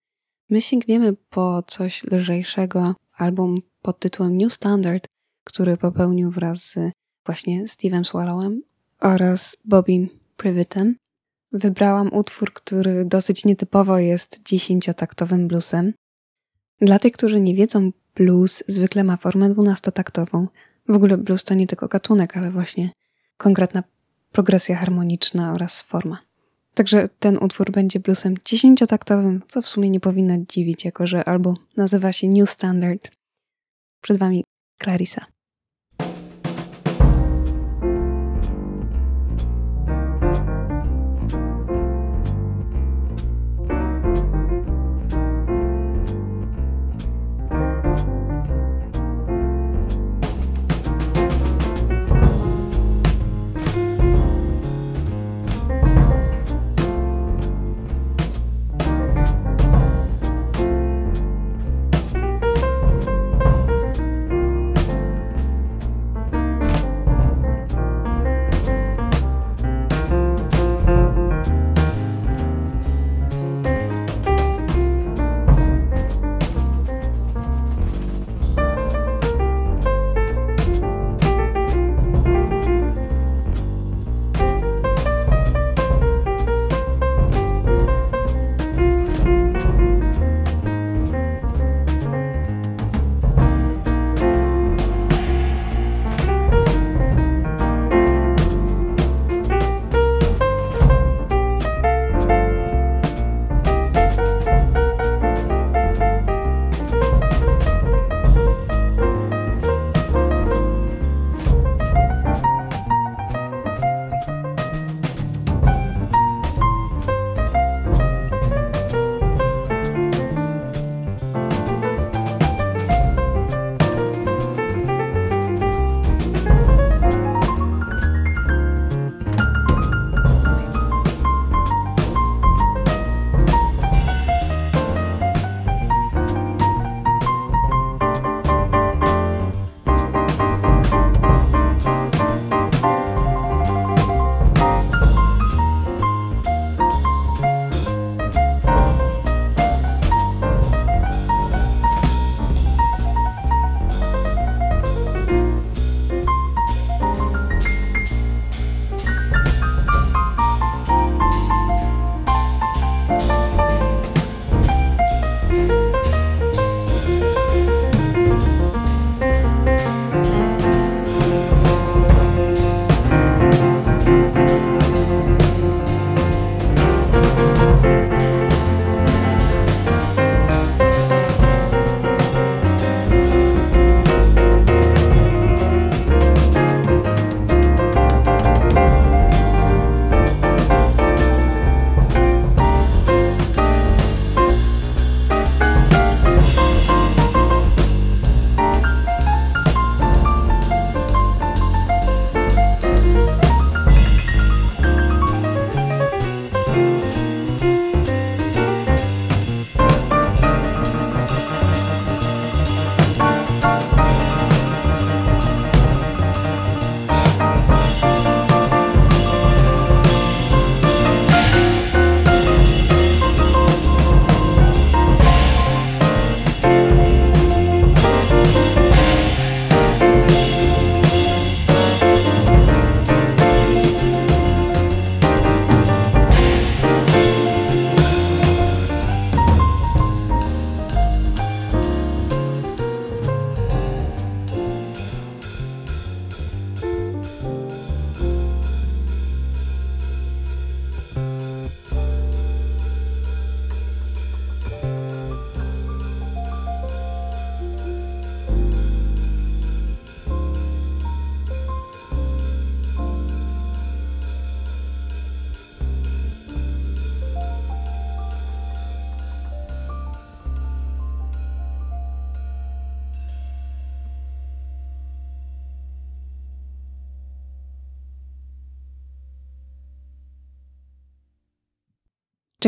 My 0.49 0.61
sięgniemy 0.61 1.13
po 1.29 1.63
coś 1.67 2.03
lżejszego, 2.03 2.95
album 3.17 3.61
pod 3.81 3.99
tytułem 3.99 4.37
New 4.37 4.53
Standard, 4.53 5.05
który 5.43 5.77
popełnił 5.77 6.31
wraz 6.31 6.63
z 6.63 6.77
właśnie 7.25 7.63
Steve'em 7.63 8.03
Swallowem 8.03 8.61
oraz 9.01 9.57
Bobim 9.65 10.09
Privitem. 10.37 10.95
Wybrałam 11.51 12.13
utwór, 12.13 12.53
który 12.53 13.05
dosyć 13.05 13.45
nietypowo 13.45 13.99
jest 13.99 14.41
dziesięciotaktowym 14.45 15.47
bluesem. 15.47 15.93
Dla 16.81 16.99
tych, 16.99 17.13
którzy 17.13 17.39
nie 17.39 17.55
wiedzą, 17.55 17.91
blues 18.15 18.63
zwykle 18.67 19.03
ma 19.03 19.17
formę 19.17 19.49
dwunastotaktową. 19.49 20.47
W 20.87 20.95
ogóle 20.95 21.17
blues 21.17 21.43
to 21.43 21.53
nie 21.53 21.67
tylko 21.67 21.87
gatunek, 21.87 22.37
ale 22.37 22.51
właśnie 22.51 22.89
konkretna 23.39 23.83
progresja 24.31 24.75
harmoniczna 24.75 25.53
oraz 25.53 25.81
forma. 25.81 26.17
Także 26.73 27.07
ten 27.19 27.37
utwór 27.37 27.71
będzie 27.71 27.99
bluesem 27.99 28.35
dziesięciotaktowym, 28.45 29.41
co 29.47 29.61
w 29.61 29.67
sumie 29.67 29.89
nie 29.89 29.99
powinno 29.99 30.45
dziwić, 30.49 30.85
jako 30.85 31.07
że 31.07 31.23
album 31.27 31.55
nazywa 31.77 32.11
się 32.11 32.27
New 32.29 32.49
Standard. 32.49 33.11
Przed 34.01 34.17
Wami 34.17 34.43
Clarissa. 34.83 35.25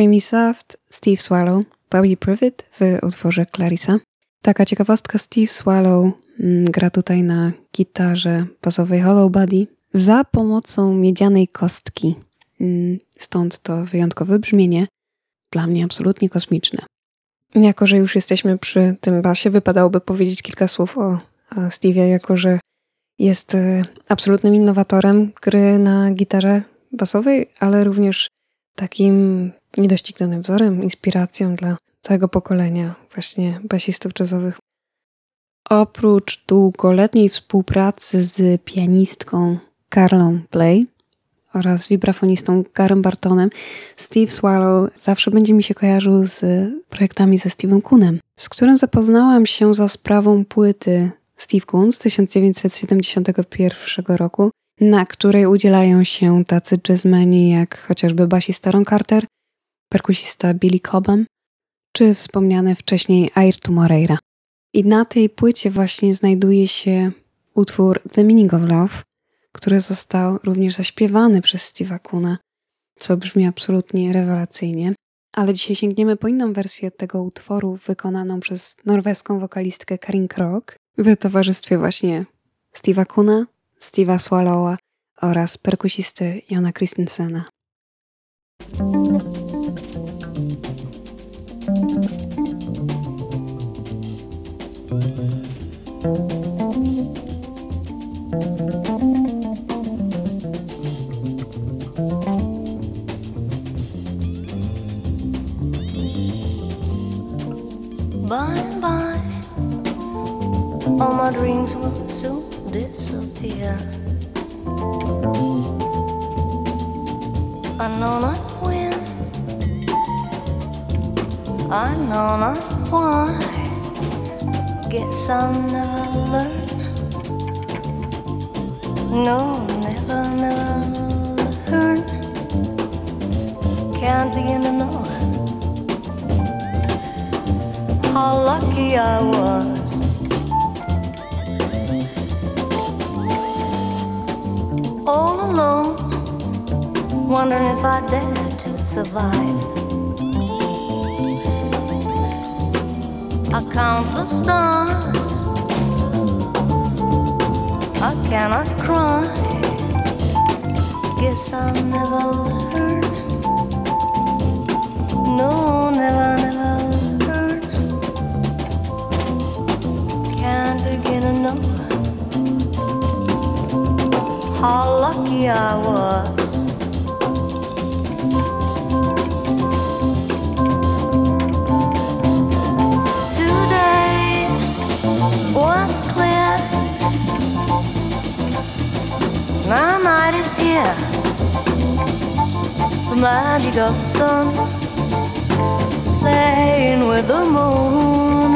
Jamie 0.01 0.21
Soft, 0.21 0.77
Steve 0.89 1.17
Swallow, 1.17 1.63
Bobby 1.91 2.17
Privet 2.17 2.65
w 2.79 3.03
utworze 3.03 3.45
Clarissa. 3.55 3.97
Taka 4.41 4.65
ciekawostka, 4.65 5.17
Steve 5.17 5.47
Swallow 5.47 6.13
mm, 6.39 6.65
gra 6.65 6.89
tutaj 6.89 7.23
na 7.23 7.51
gitarze 7.77 8.45
basowej 8.61 9.01
Hollow 9.01 9.31
Body 9.31 9.67
za 9.93 10.23
pomocą 10.23 10.93
miedzianej 10.93 11.47
kostki. 11.47 12.15
Mm, 12.61 12.97
stąd 13.19 13.59
to 13.59 13.85
wyjątkowe 13.85 14.39
brzmienie, 14.39 14.87
dla 15.51 15.67
mnie 15.67 15.85
absolutnie 15.85 16.29
kosmiczne. 16.29 16.79
Jako, 17.55 17.87
że 17.87 17.97
już 17.97 18.15
jesteśmy 18.15 18.57
przy 18.57 18.95
tym 19.01 19.21
basie, 19.21 19.49
wypadałoby 19.49 20.01
powiedzieć 20.01 20.41
kilka 20.41 20.67
słów 20.67 20.97
o 20.97 21.19
Steve'ie, 21.55 22.07
jako 22.07 22.35
że 22.35 22.59
Jest 23.19 23.55
y, 23.55 23.83
absolutnym 24.09 24.55
innowatorem 24.55 25.31
gry 25.41 25.79
na 25.79 26.11
gitarze 26.11 26.61
basowej, 26.91 27.49
ale 27.59 27.83
również 27.83 28.27
takim 28.75 29.51
niedoścignanym 29.77 30.41
wzorem, 30.41 30.83
inspiracją 30.83 31.55
dla 31.55 31.77
całego 32.01 32.27
pokolenia 32.27 32.95
właśnie 33.13 33.59
basistów 33.63 34.11
jazzowych. 34.19 34.59
Oprócz 35.69 36.45
długoletniej 36.45 37.29
współpracy 37.29 38.23
z 38.23 38.61
pianistką 38.63 39.57
Carlą 39.93 40.39
Play 40.49 40.87
oraz 41.53 41.87
wibrafonistą 41.87 42.63
Garem 42.73 43.01
Bartonem, 43.01 43.49
Steve 43.95 44.31
Swallow 44.31 44.91
zawsze 44.99 45.31
będzie 45.31 45.53
mi 45.53 45.63
się 45.63 45.73
kojarzył 45.73 46.27
z 46.27 46.45
projektami 46.89 47.37
ze 47.37 47.49
Steve'em 47.49 47.81
Kunem, 47.81 48.19
z 48.39 48.49
którym 48.49 48.77
zapoznałam 48.77 49.45
się 49.45 49.73
za 49.73 49.87
sprawą 49.87 50.45
płyty 50.45 51.11
Steve 51.35 51.65
Kun 51.65 51.91
z 51.91 51.99
1971 51.99 54.15
roku, 54.15 54.51
na 54.81 55.05
której 55.05 55.45
udzielają 55.45 56.03
się 56.03 56.45
tacy 56.45 56.79
jazzmeni 56.89 57.49
jak 57.49 57.87
chociażby 57.87 58.27
basista 58.27 58.71
Ron 58.71 58.85
Carter, 58.85 59.25
perkusista 59.91 60.53
Billy 60.53 60.79
Cobham, 60.79 61.25
czy 61.93 62.13
wspomniany 62.13 62.75
wcześniej 62.75 63.29
Ayrton 63.35 63.75
Moreira. 63.75 64.17
I 64.73 64.85
na 64.85 65.05
tej 65.05 65.29
płycie 65.29 65.69
właśnie 65.69 66.15
znajduje 66.15 66.67
się 66.67 67.11
utwór 67.53 68.01
The 68.13 68.23
Meaning 68.23 68.53
of 68.53 68.61
Love, 68.61 69.01
który 69.51 69.81
został 69.81 70.37
również 70.43 70.75
zaśpiewany 70.75 71.41
przez 71.41 71.73
Steve'a 71.73 71.99
Kuna, 71.99 72.37
co 72.95 73.17
brzmi 73.17 73.45
absolutnie 73.45 74.13
rewelacyjnie. 74.13 74.93
Ale 75.33 75.53
dzisiaj 75.53 75.75
sięgniemy 75.75 76.17
po 76.17 76.27
inną 76.27 76.53
wersję 76.53 76.91
tego 76.91 77.23
utworu, 77.23 77.79
wykonaną 77.87 78.39
przez 78.39 78.77
norweską 78.85 79.39
wokalistkę 79.39 79.97
Karin 79.97 80.27
Krok 80.27 80.75
w 80.97 81.15
towarzystwie 81.17 81.77
właśnie 81.77 82.25
Steve'a 82.75 83.05
Kuna, 83.05 83.45
Steve'a 83.81 84.19
Swallowa 84.19 84.77
oraz 85.21 85.57
perkusisty 85.57 86.41
Jona 86.49 86.71
Christensena. 86.71 87.45
By 108.31 108.53
and 108.55 108.81
by, 108.81 109.21
all 111.03 111.13
my 111.15 111.31
dreams 111.31 111.75
will 111.75 112.07
soon 112.07 112.71
disappear. 112.71 114.00
I 117.81 117.87
know 117.97 118.19
not 118.19 118.51
when, 118.61 118.93
I 121.71 121.95
know 122.09 122.37
not 122.37 122.61
why. 122.91 123.39
Guess 124.87 125.29
I'll 125.29 125.51
never 125.51 126.05
learn. 126.31 126.67
No, 129.25 129.65
never, 129.81 130.21
never 130.43 131.01
learn. 131.71 132.03
Can't 133.99 134.31
begin 134.35 134.61
to 134.61 134.71
know 134.73 135.01
how 138.13 138.43
lucky 138.45 138.95
I 138.95 139.23
was. 139.23 139.91
All 145.07 145.49
alone, 145.49 146.10
wondering 147.31 147.65
if 147.65 147.85
I 147.85 148.05
dare 148.07 148.49
to 148.59 148.77
survive. 148.77 149.63
I 153.53 153.61
count 153.71 154.05
the 154.13 154.25
stars. 154.25 155.31
I 158.01 158.13
cannot 158.27 158.67
cry. 158.83 159.23
Guess 161.21 161.53
I'll 161.53 161.73
never 161.85 162.23
learn. 162.49 163.01
No, 165.37 165.89
never, 165.89 166.35
never 166.43 166.73
learn. 167.23 167.61
Can't 170.35 170.83
begin 170.83 171.21
to 171.21 171.33
know 171.43 171.57
how 174.59 174.83
lucky 174.99 175.47
I 175.47 175.77
was. 175.77 176.40
My 189.71 189.97
night 190.03 190.35
is 190.35 190.51
here. 190.55 190.95
The 193.09 193.15
magic 193.15 193.77
of 193.77 193.93
the 193.95 194.05
sun 194.17 194.53
playing 196.19 197.07
with 197.07 197.25
the 197.29 197.45
moon. 197.55 198.51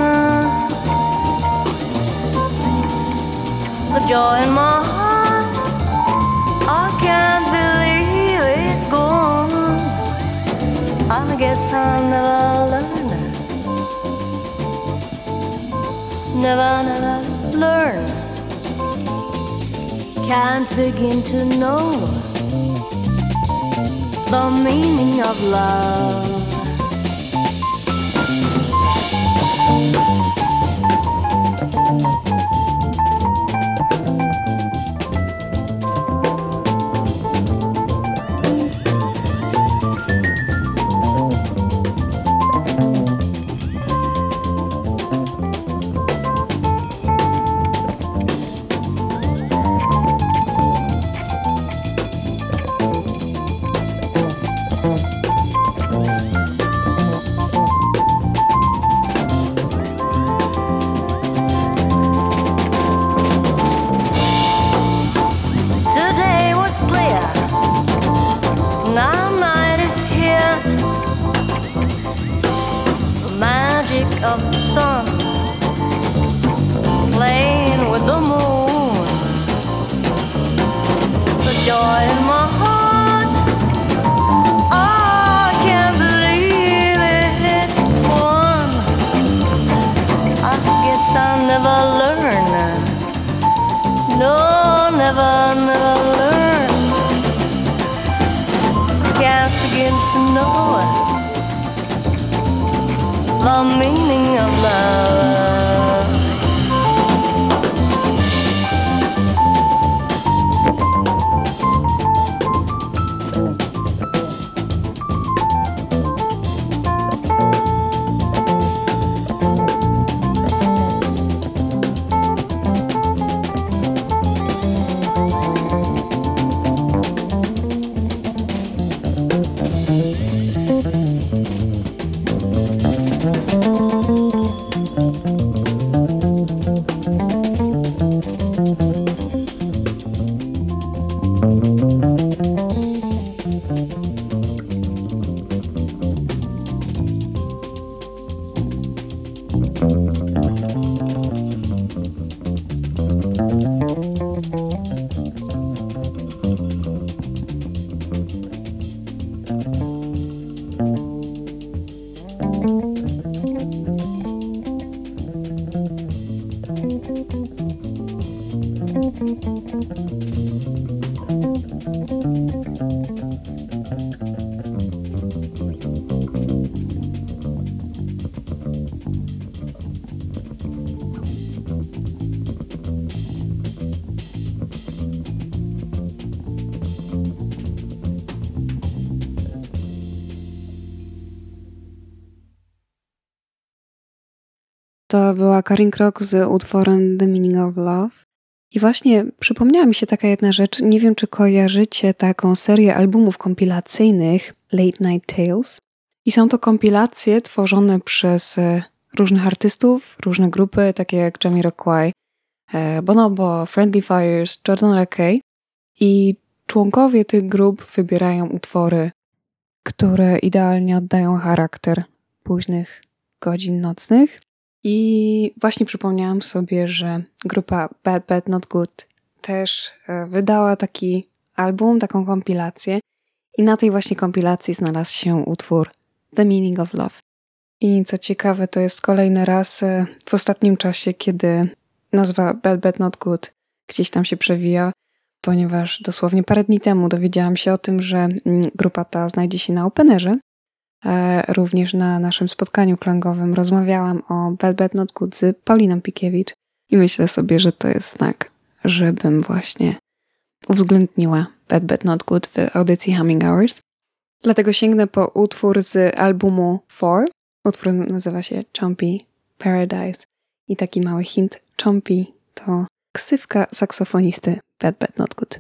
The 3.94 4.00
joy 4.10 4.44
in 4.44 4.52
my 4.52 4.78
heart, 4.92 5.48
I 6.68 6.86
can't 7.00 7.48
believe 7.56 8.44
it's 8.68 8.86
gone. 8.92 9.80
I 11.10 11.38
guess 11.40 11.62
I'll 11.72 12.04
never 12.12 12.72
learn. 12.72 13.08
Never, 16.42 16.72
never 16.84 17.58
learn 17.58 18.05
can't 20.28 20.68
begin 20.76 21.22
to 21.22 21.46
know 21.46 21.92
the 24.32 24.62
meaning 24.64 25.22
of 25.22 25.44
love. 25.44 26.35
Była 195.56 195.64
Karin 195.64 195.92
Krok 195.92 196.24
z 196.24 196.48
utworem 196.50 197.18
The 197.18 197.28
Meaning 197.28 197.58
of 197.58 197.78
Love. 197.78 198.16
I 198.72 198.80
właśnie 198.80 199.26
przypomniała 199.40 199.86
mi 199.86 199.96
się 199.96 200.06
taka 200.06 200.28
jedna 200.28 200.52
rzecz. 200.52 200.82
Nie 200.82 201.00
wiem, 201.00 201.16
czy 201.16 201.28
kojarzycie 201.28 202.14
taką 202.14 202.56
serię 202.56 202.96
albumów 202.96 203.38
kompilacyjnych 203.38 204.54
Late 204.72 205.10
Night 205.10 205.36
Tales. 205.36 205.80
I 206.26 206.32
są 206.32 206.50
to 206.50 206.60
kompilacje 206.60 207.42
tworzone 207.42 208.00
przez 208.00 208.58
e, 208.58 208.84
różnych 209.20 209.48
artystów, 209.48 210.18
różne 210.26 210.50
grupy, 210.50 210.94
takie 210.96 211.18
jak 211.18 211.44
Jamiroquai, 211.44 212.12
e, 212.74 213.02
Bonobo, 213.02 213.66
Friendly 213.66 214.02
Fires, 214.02 214.60
Jordan 214.68 214.94
Rakey. 214.94 215.42
I 216.00 216.36
członkowie 216.68 217.26
tych 217.26 217.48
grup 217.48 217.86
wybierają 217.96 218.48
utwory, 218.48 219.12
które 219.84 220.38
idealnie 220.38 220.98
oddają 220.98 221.38
charakter 221.38 222.04
późnych 222.44 223.04
godzin 223.42 223.82
nocnych. 223.82 224.42
I 224.88 225.52
właśnie 225.62 225.86
przypomniałam 225.86 226.42
sobie, 226.42 226.88
że 226.88 227.24
grupa 227.46 227.90
Bad 228.04 228.26
Bad 228.28 228.50
Not 228.50 228.66
Good 228.66 229.08
też 229.42 229.92
e, 230.08 230.28
wydała 230.28 230.76
taki 230.76 231.30
album, 231.56 232.00
taką 232.00 232.26
kompilację. 232.26 233.00
I 233.58 233.64
na 233.64 233.78
tej 233.78 233.92
właśnie 233.92 234.16
kompilacji 234.16 234.74
znalazł 234.74 235.14
się 235.14 235.36
utwór 235.36 235.90
The 236.36 236.46
Meaning 236.46 236.80
of 236.80 236.94
Love. 236.94 237.20
I 237.82 238.06
co 238.06 238.18
ciekawe, 238.18 238.68
to 238.68 238.80
jest 238.80 239.02
kolejny 239.02 239.46
raz 239.46 239.84
e, 239.84 240.06
w 240.26 240.34
ostatnim 240.34 240.78
czasie, 240.78 241.14
kiedy 241.14 241.70
nazwa 242.14 242.54
Bad 242.54 242.80
Bad 242.80 243.00
Not 243.00 243.18
Good 243.18 243.54
gdzieś 243.88 244.10
tam 244.10 244.26
się 244.26 244.38
przewija, 244.38 244.92
ponieważ 245.42 246.02
dosłownie 246.02 246.44
parę 246.44 246.64
dni 246.64 246.80
temu 246.80 247.10
dowiedziałam 247.10 247.56
się 247.56 247.74
o 247.74 247.78
tym, 247.78 248.02
że 248.02 248.18
mm, 248.18 248.42
grupa 248.76 249.06
ta 249.06 249.30
znajdzie 249.30 249.60
się 249.60 249.74
na 249.74 249.86
Openerze 249.86 250.38
również 251.48 251.94
na 251.94 252.20
naszym 252.20 252.50
spotkaniu 252.50 252.98
klangowym 252.98 253.54
rozmawiałam 253.54 254.24
o 254.30 254.52
Bad 254.74 254.94
Not 254.94 255.12
Good 255.12 255.36
z 255.36 255.58
Pauliną 255.64 256.02
Pikiewicz 256.02 256.54
i 256.90 256.98
myślę 256.98 257.28
sobie, 257.28 257.60
że 257.60 257.72
to 257.72 257.88
jest 257.88 258.18
znak, 258.18 258.52
żebym 258.86 259.42
właśnie 259.42 259.96
uwzględniła 260.70 261.48
Bad 261.82 262.06
Not 262.06 262.24
Good 262.24 262.48
w 262.48 262.76
audycji 262.76 263.16
Humming 263.16 263.44
Hours. 263.44 263.82
Dlatego 264.44 264.74
sięgnę 264.74 265.08
po 265.08 265.28
utwór 265.28 265.82
z 265.82 266.20
albumu 266.20 266.80
Four. 266.88 267.26
Utwór 267.66 267.94
nazywa 267.94 268.44
się 268.44 268.64
Chompy 268.80 269.20
Paradise 269.58 270.24
i 270.68 270.76
taki 270.76 271.02
mały 271.02 271.24
hint 271.24 271.60
Chompy 271.84 272.26
to 272.54 272.86
ksywka 273.12 273.68
saksofonisty 273.74 274.60
Bad 274.82 274.98
Bad 275.00 275.18
Not 275.18 275.36
Good. 275.36 275.60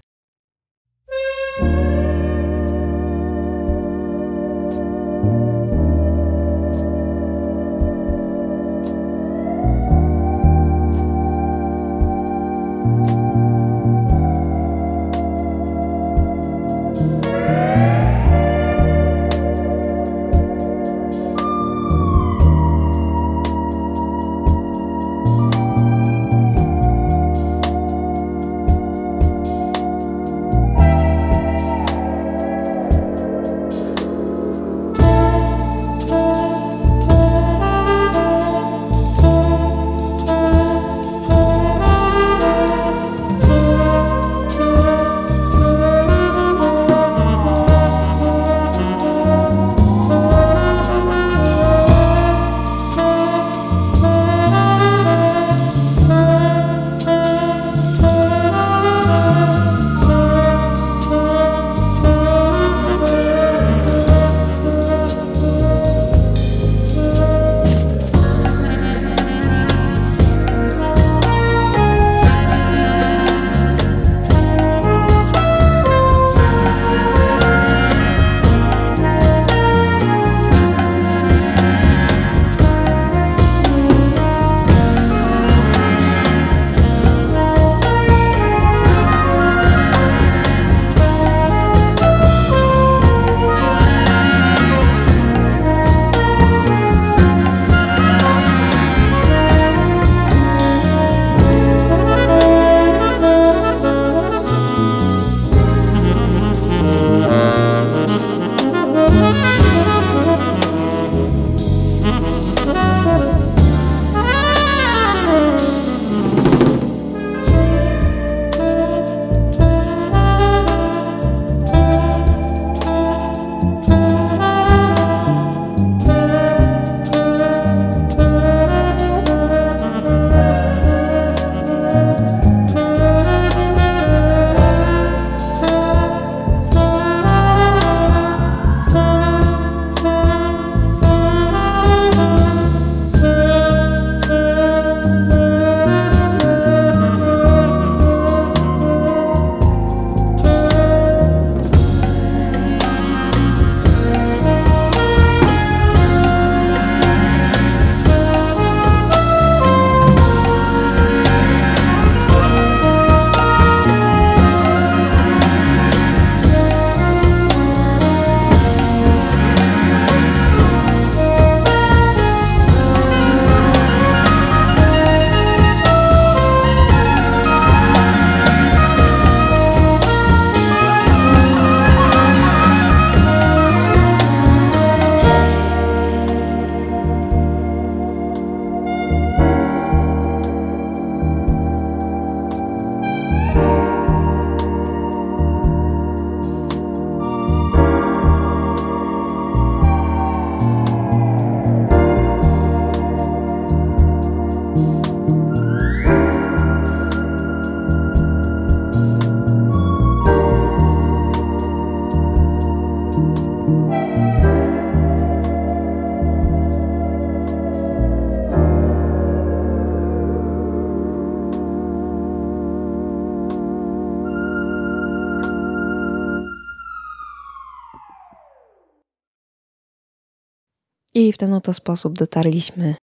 I 231.16 231.34
w 231.34 231.38
ten 231.38 231.54
oto 231.54 231.74
sposób 231.74 232.18
dotarliśmy 232.18 232.96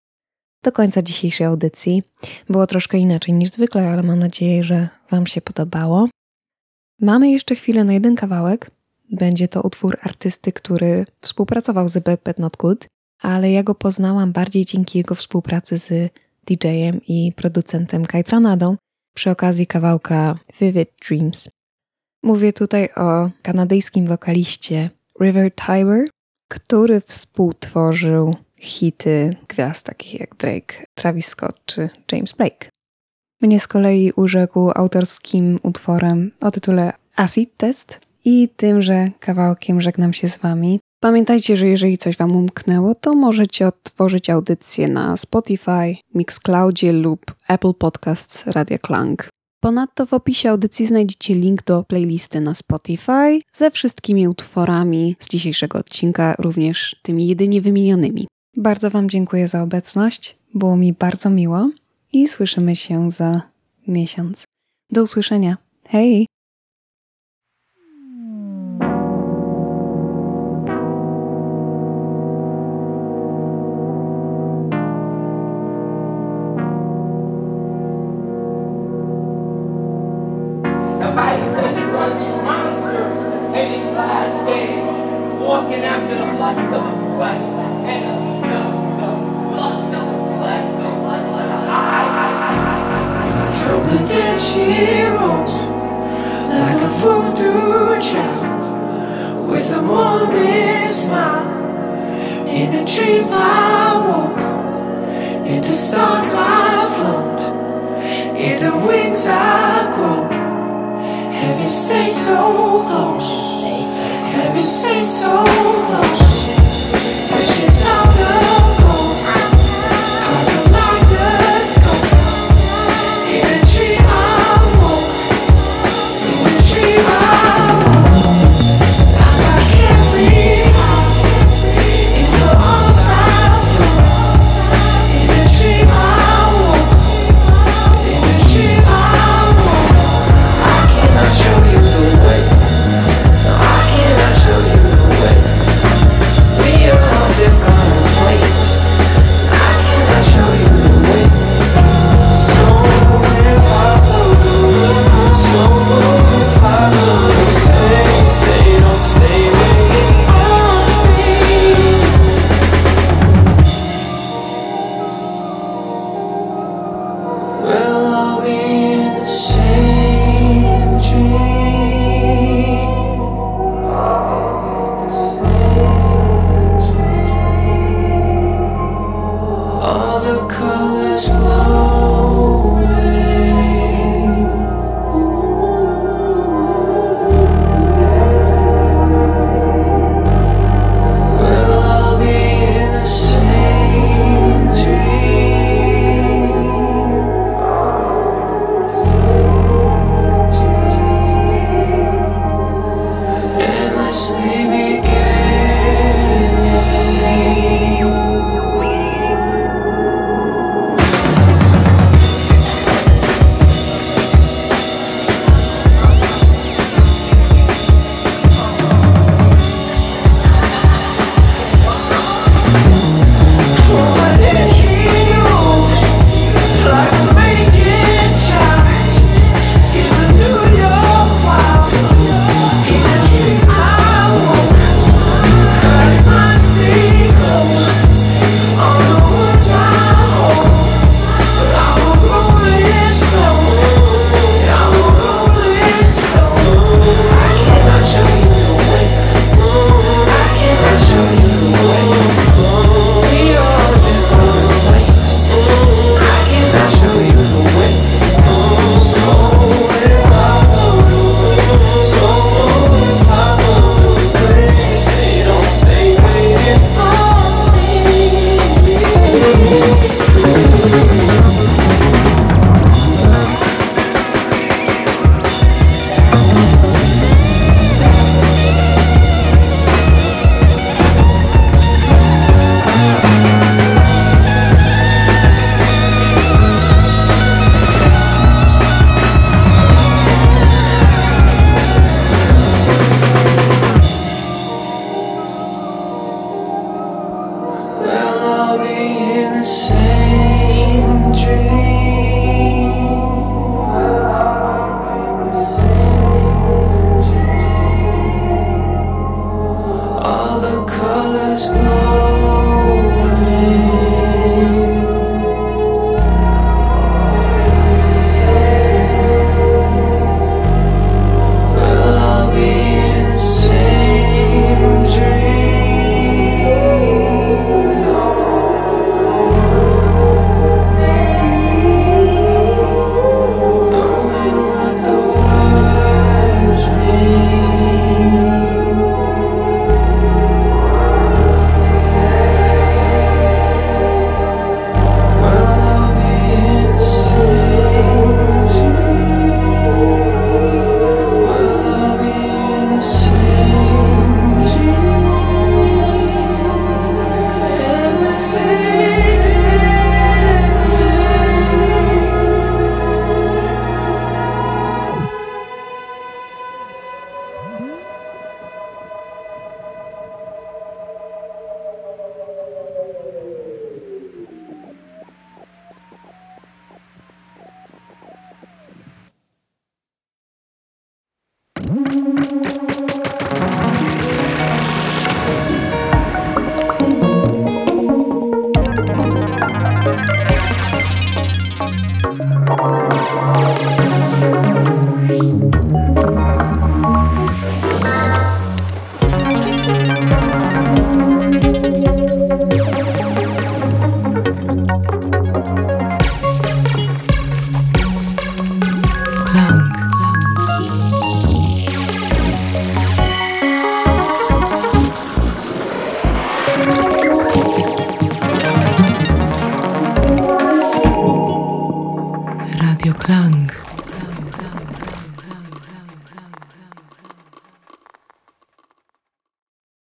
do 0.63 0.73
końca 0.73 1.03
dzisiejszej 1.03 1.47
audycji. 1.47 2.03
Było 2.49 2.67
troszkę 2.67 2.99
inaczej 2.99 3.35
niż 3.35 3.51
zwykle, 3.51 3.91
ale 3.91 4.03
mam 4.03 4.19
nadzieję, 4.19 4.65
że 4.65 4.89
Wam 5.11 5.27
się 5.27 5.41
podobało. 5.41 6.09
Mamy 7.01 7.31
jeszcze 7.31 7.55
chwilę 7.55 7.85
na 7.85 7.93
jeden 7.93 8.15
kawałek. 8.15 8.71
Będzie 9.13 9.49
to 9.49 9.63
utwór 9.63 9.97
artysty, 10.03 10.53
który 10.53 11.07
współpracował 11.21 11.89
z 11.89 11.99
Bad 12.05 12.39
Not 12.39 12.57
Good, 12.57 12.87
ale 13.23 13.53
ja 13.53 13.63
go 13.63 13.75
poznałam 13.75 14.33
bardziej 14.33 14.65
dzięki 14.65 14.99
jego 14.99 15.15
współpracy 15.15 15.79
z 15.79 16.13
DJ-em 16.47 17.01
i 17.09 17.33
producentem 17.37 18.07
Kajtranadą 18.07 18.77
przy 19.15 19.31
okazji 19.31 19.67
kawałka 19.67 20.39
Vivid 20.61 20.91
Dreams. 21.09 21.49
Mówię 22.23 22.53
tutaj 22.53 22.89
o 22.97 23.31
kanadyjskim 23.43 24.07
wokaliście 24.07 24.91
River 25.21 25.55
Tiber, 25.55 26.05
który 26.51 27.01
współtworzył 27.01 28.35
hity 28.57 29.37
gwiazd 29.49 29.87
takich 29.87 30.21
jak 30.21 30.37
Drake, 30.37 30.85
Travis 30.95 31.27
Scott 31.27 31.61
czy 31.67 31.91
James 32.13 32.33
Blake. 32.33 32.69
Mnie 33.41 33.61
z 33.61 33.69
kolei 33.69 34.13
urzekł 34.17 34.71
autorskim 34.75 35.59
utworem 35.63 36.31
o 36.41 36.51
tytule 36.51 36.93
Acid 37.17 37.57
Test 37.57 38.01
i 38.25 38.49
tymże 38.57 39.11
kawałkiem 39.21 39.81
żegnam 39.81 40.13
się 40.13 40.29
z 40.29 40.37
Wami. 40.37 40.81
Pamiętajcie, 41.01 41.57
że 41.57 41.67
jeżeli 41.67 41.99
coś 41.99 42.17
Wam 42.17 42.37
umknęło, 42.37 42.95
to 42.95 43.15
możecie 43.15 43.67
odtworzyć 43.67 44.31
audycję 44.31 44.89
na 44.89 45.17
Spotify, 45.17 45.97
Mixcloudzie 46.15 46.93
lub 46.93 47.35
Apple 47.49 47.75
Podcasts 47.75 48.47
Radia 48.47 48.79
Klang. 48.79 49.29
Ponadto 49.61 50.07
w 50.07 50.15
opisie 50.15 50.51
audycji 50.51 50.87
znajdziecie 50.87 51.35
link 51.35 51.65
do 51.65 51.85
playlisty 51.85 52.41
na 52.41 52.55
Spotify 52.55 53.41
ze 53.53 53.71
wszystkimi 53.71 54.29
utworami 54.29 55.17
z 55.19 55.29
dzisiejszego 55.29 55.79
odcinka, 55.79 56.35
również 56.39 56.97
tymi 57.03 57.29
jedynie 57.29 57.61
wymienionymi. 57.61 58.29
Bardzo 58.57 58.91
Wam 58.91 59.11
dziękuję 59.11 59.49
za 59.49 59.63
obecność, 59.63 60.37
było 60.55 60.77
mi 60.77 60.93
bardzo 60.93 61.31
miło 61.31 61.71
i 62.13 62.29
słyszymy 62.29 62.77
się 62.77 63.11
za 63.11 63.43
miesiąc. 63.89 64.45
Do 64.91 65.03
usłyszenia. 65.03 65.57
Hej! 65.89 66.27
Eyes. 93.91 93.99
From 93.99 93.99
the 93.99 94.15
dead 94.15 94.39
she 94.39 95.03
rose 95.03 95.63
like 96.49 96.81
a 96.81 96.89
voodoo 97.01 98.01
child 98.01 99.49
with 99.49 99.71
a 99.71 99.83
morning 99.83 100.87
smile. 100.87 101.49
In 102.47 102.75
a 102.75 102.85
dream 102.85 103.29
I 103.31 103.95
woke, 104.07 105.47
in 105.47 105.63
the 105.63 105.75
stars 105.75 106.35
I 106.37 106.89
float, 106.97 107.43
in 108.37 108.61
the 108.63 108.77
wings 108.87 109.27
I 109.29 109.91
grow. 109.95 110.29
Heaven 111.33 111.67
stay 111.67 112.09
so 112.09 112.83
close, 112.87 113.61
heaven 114.35 114.65
stay 114.65 115.03
so 115.03 115.45
close. 115.87 116.51
Visions 117.31 117.85
of 117.87 118.17
the 118.19 118.80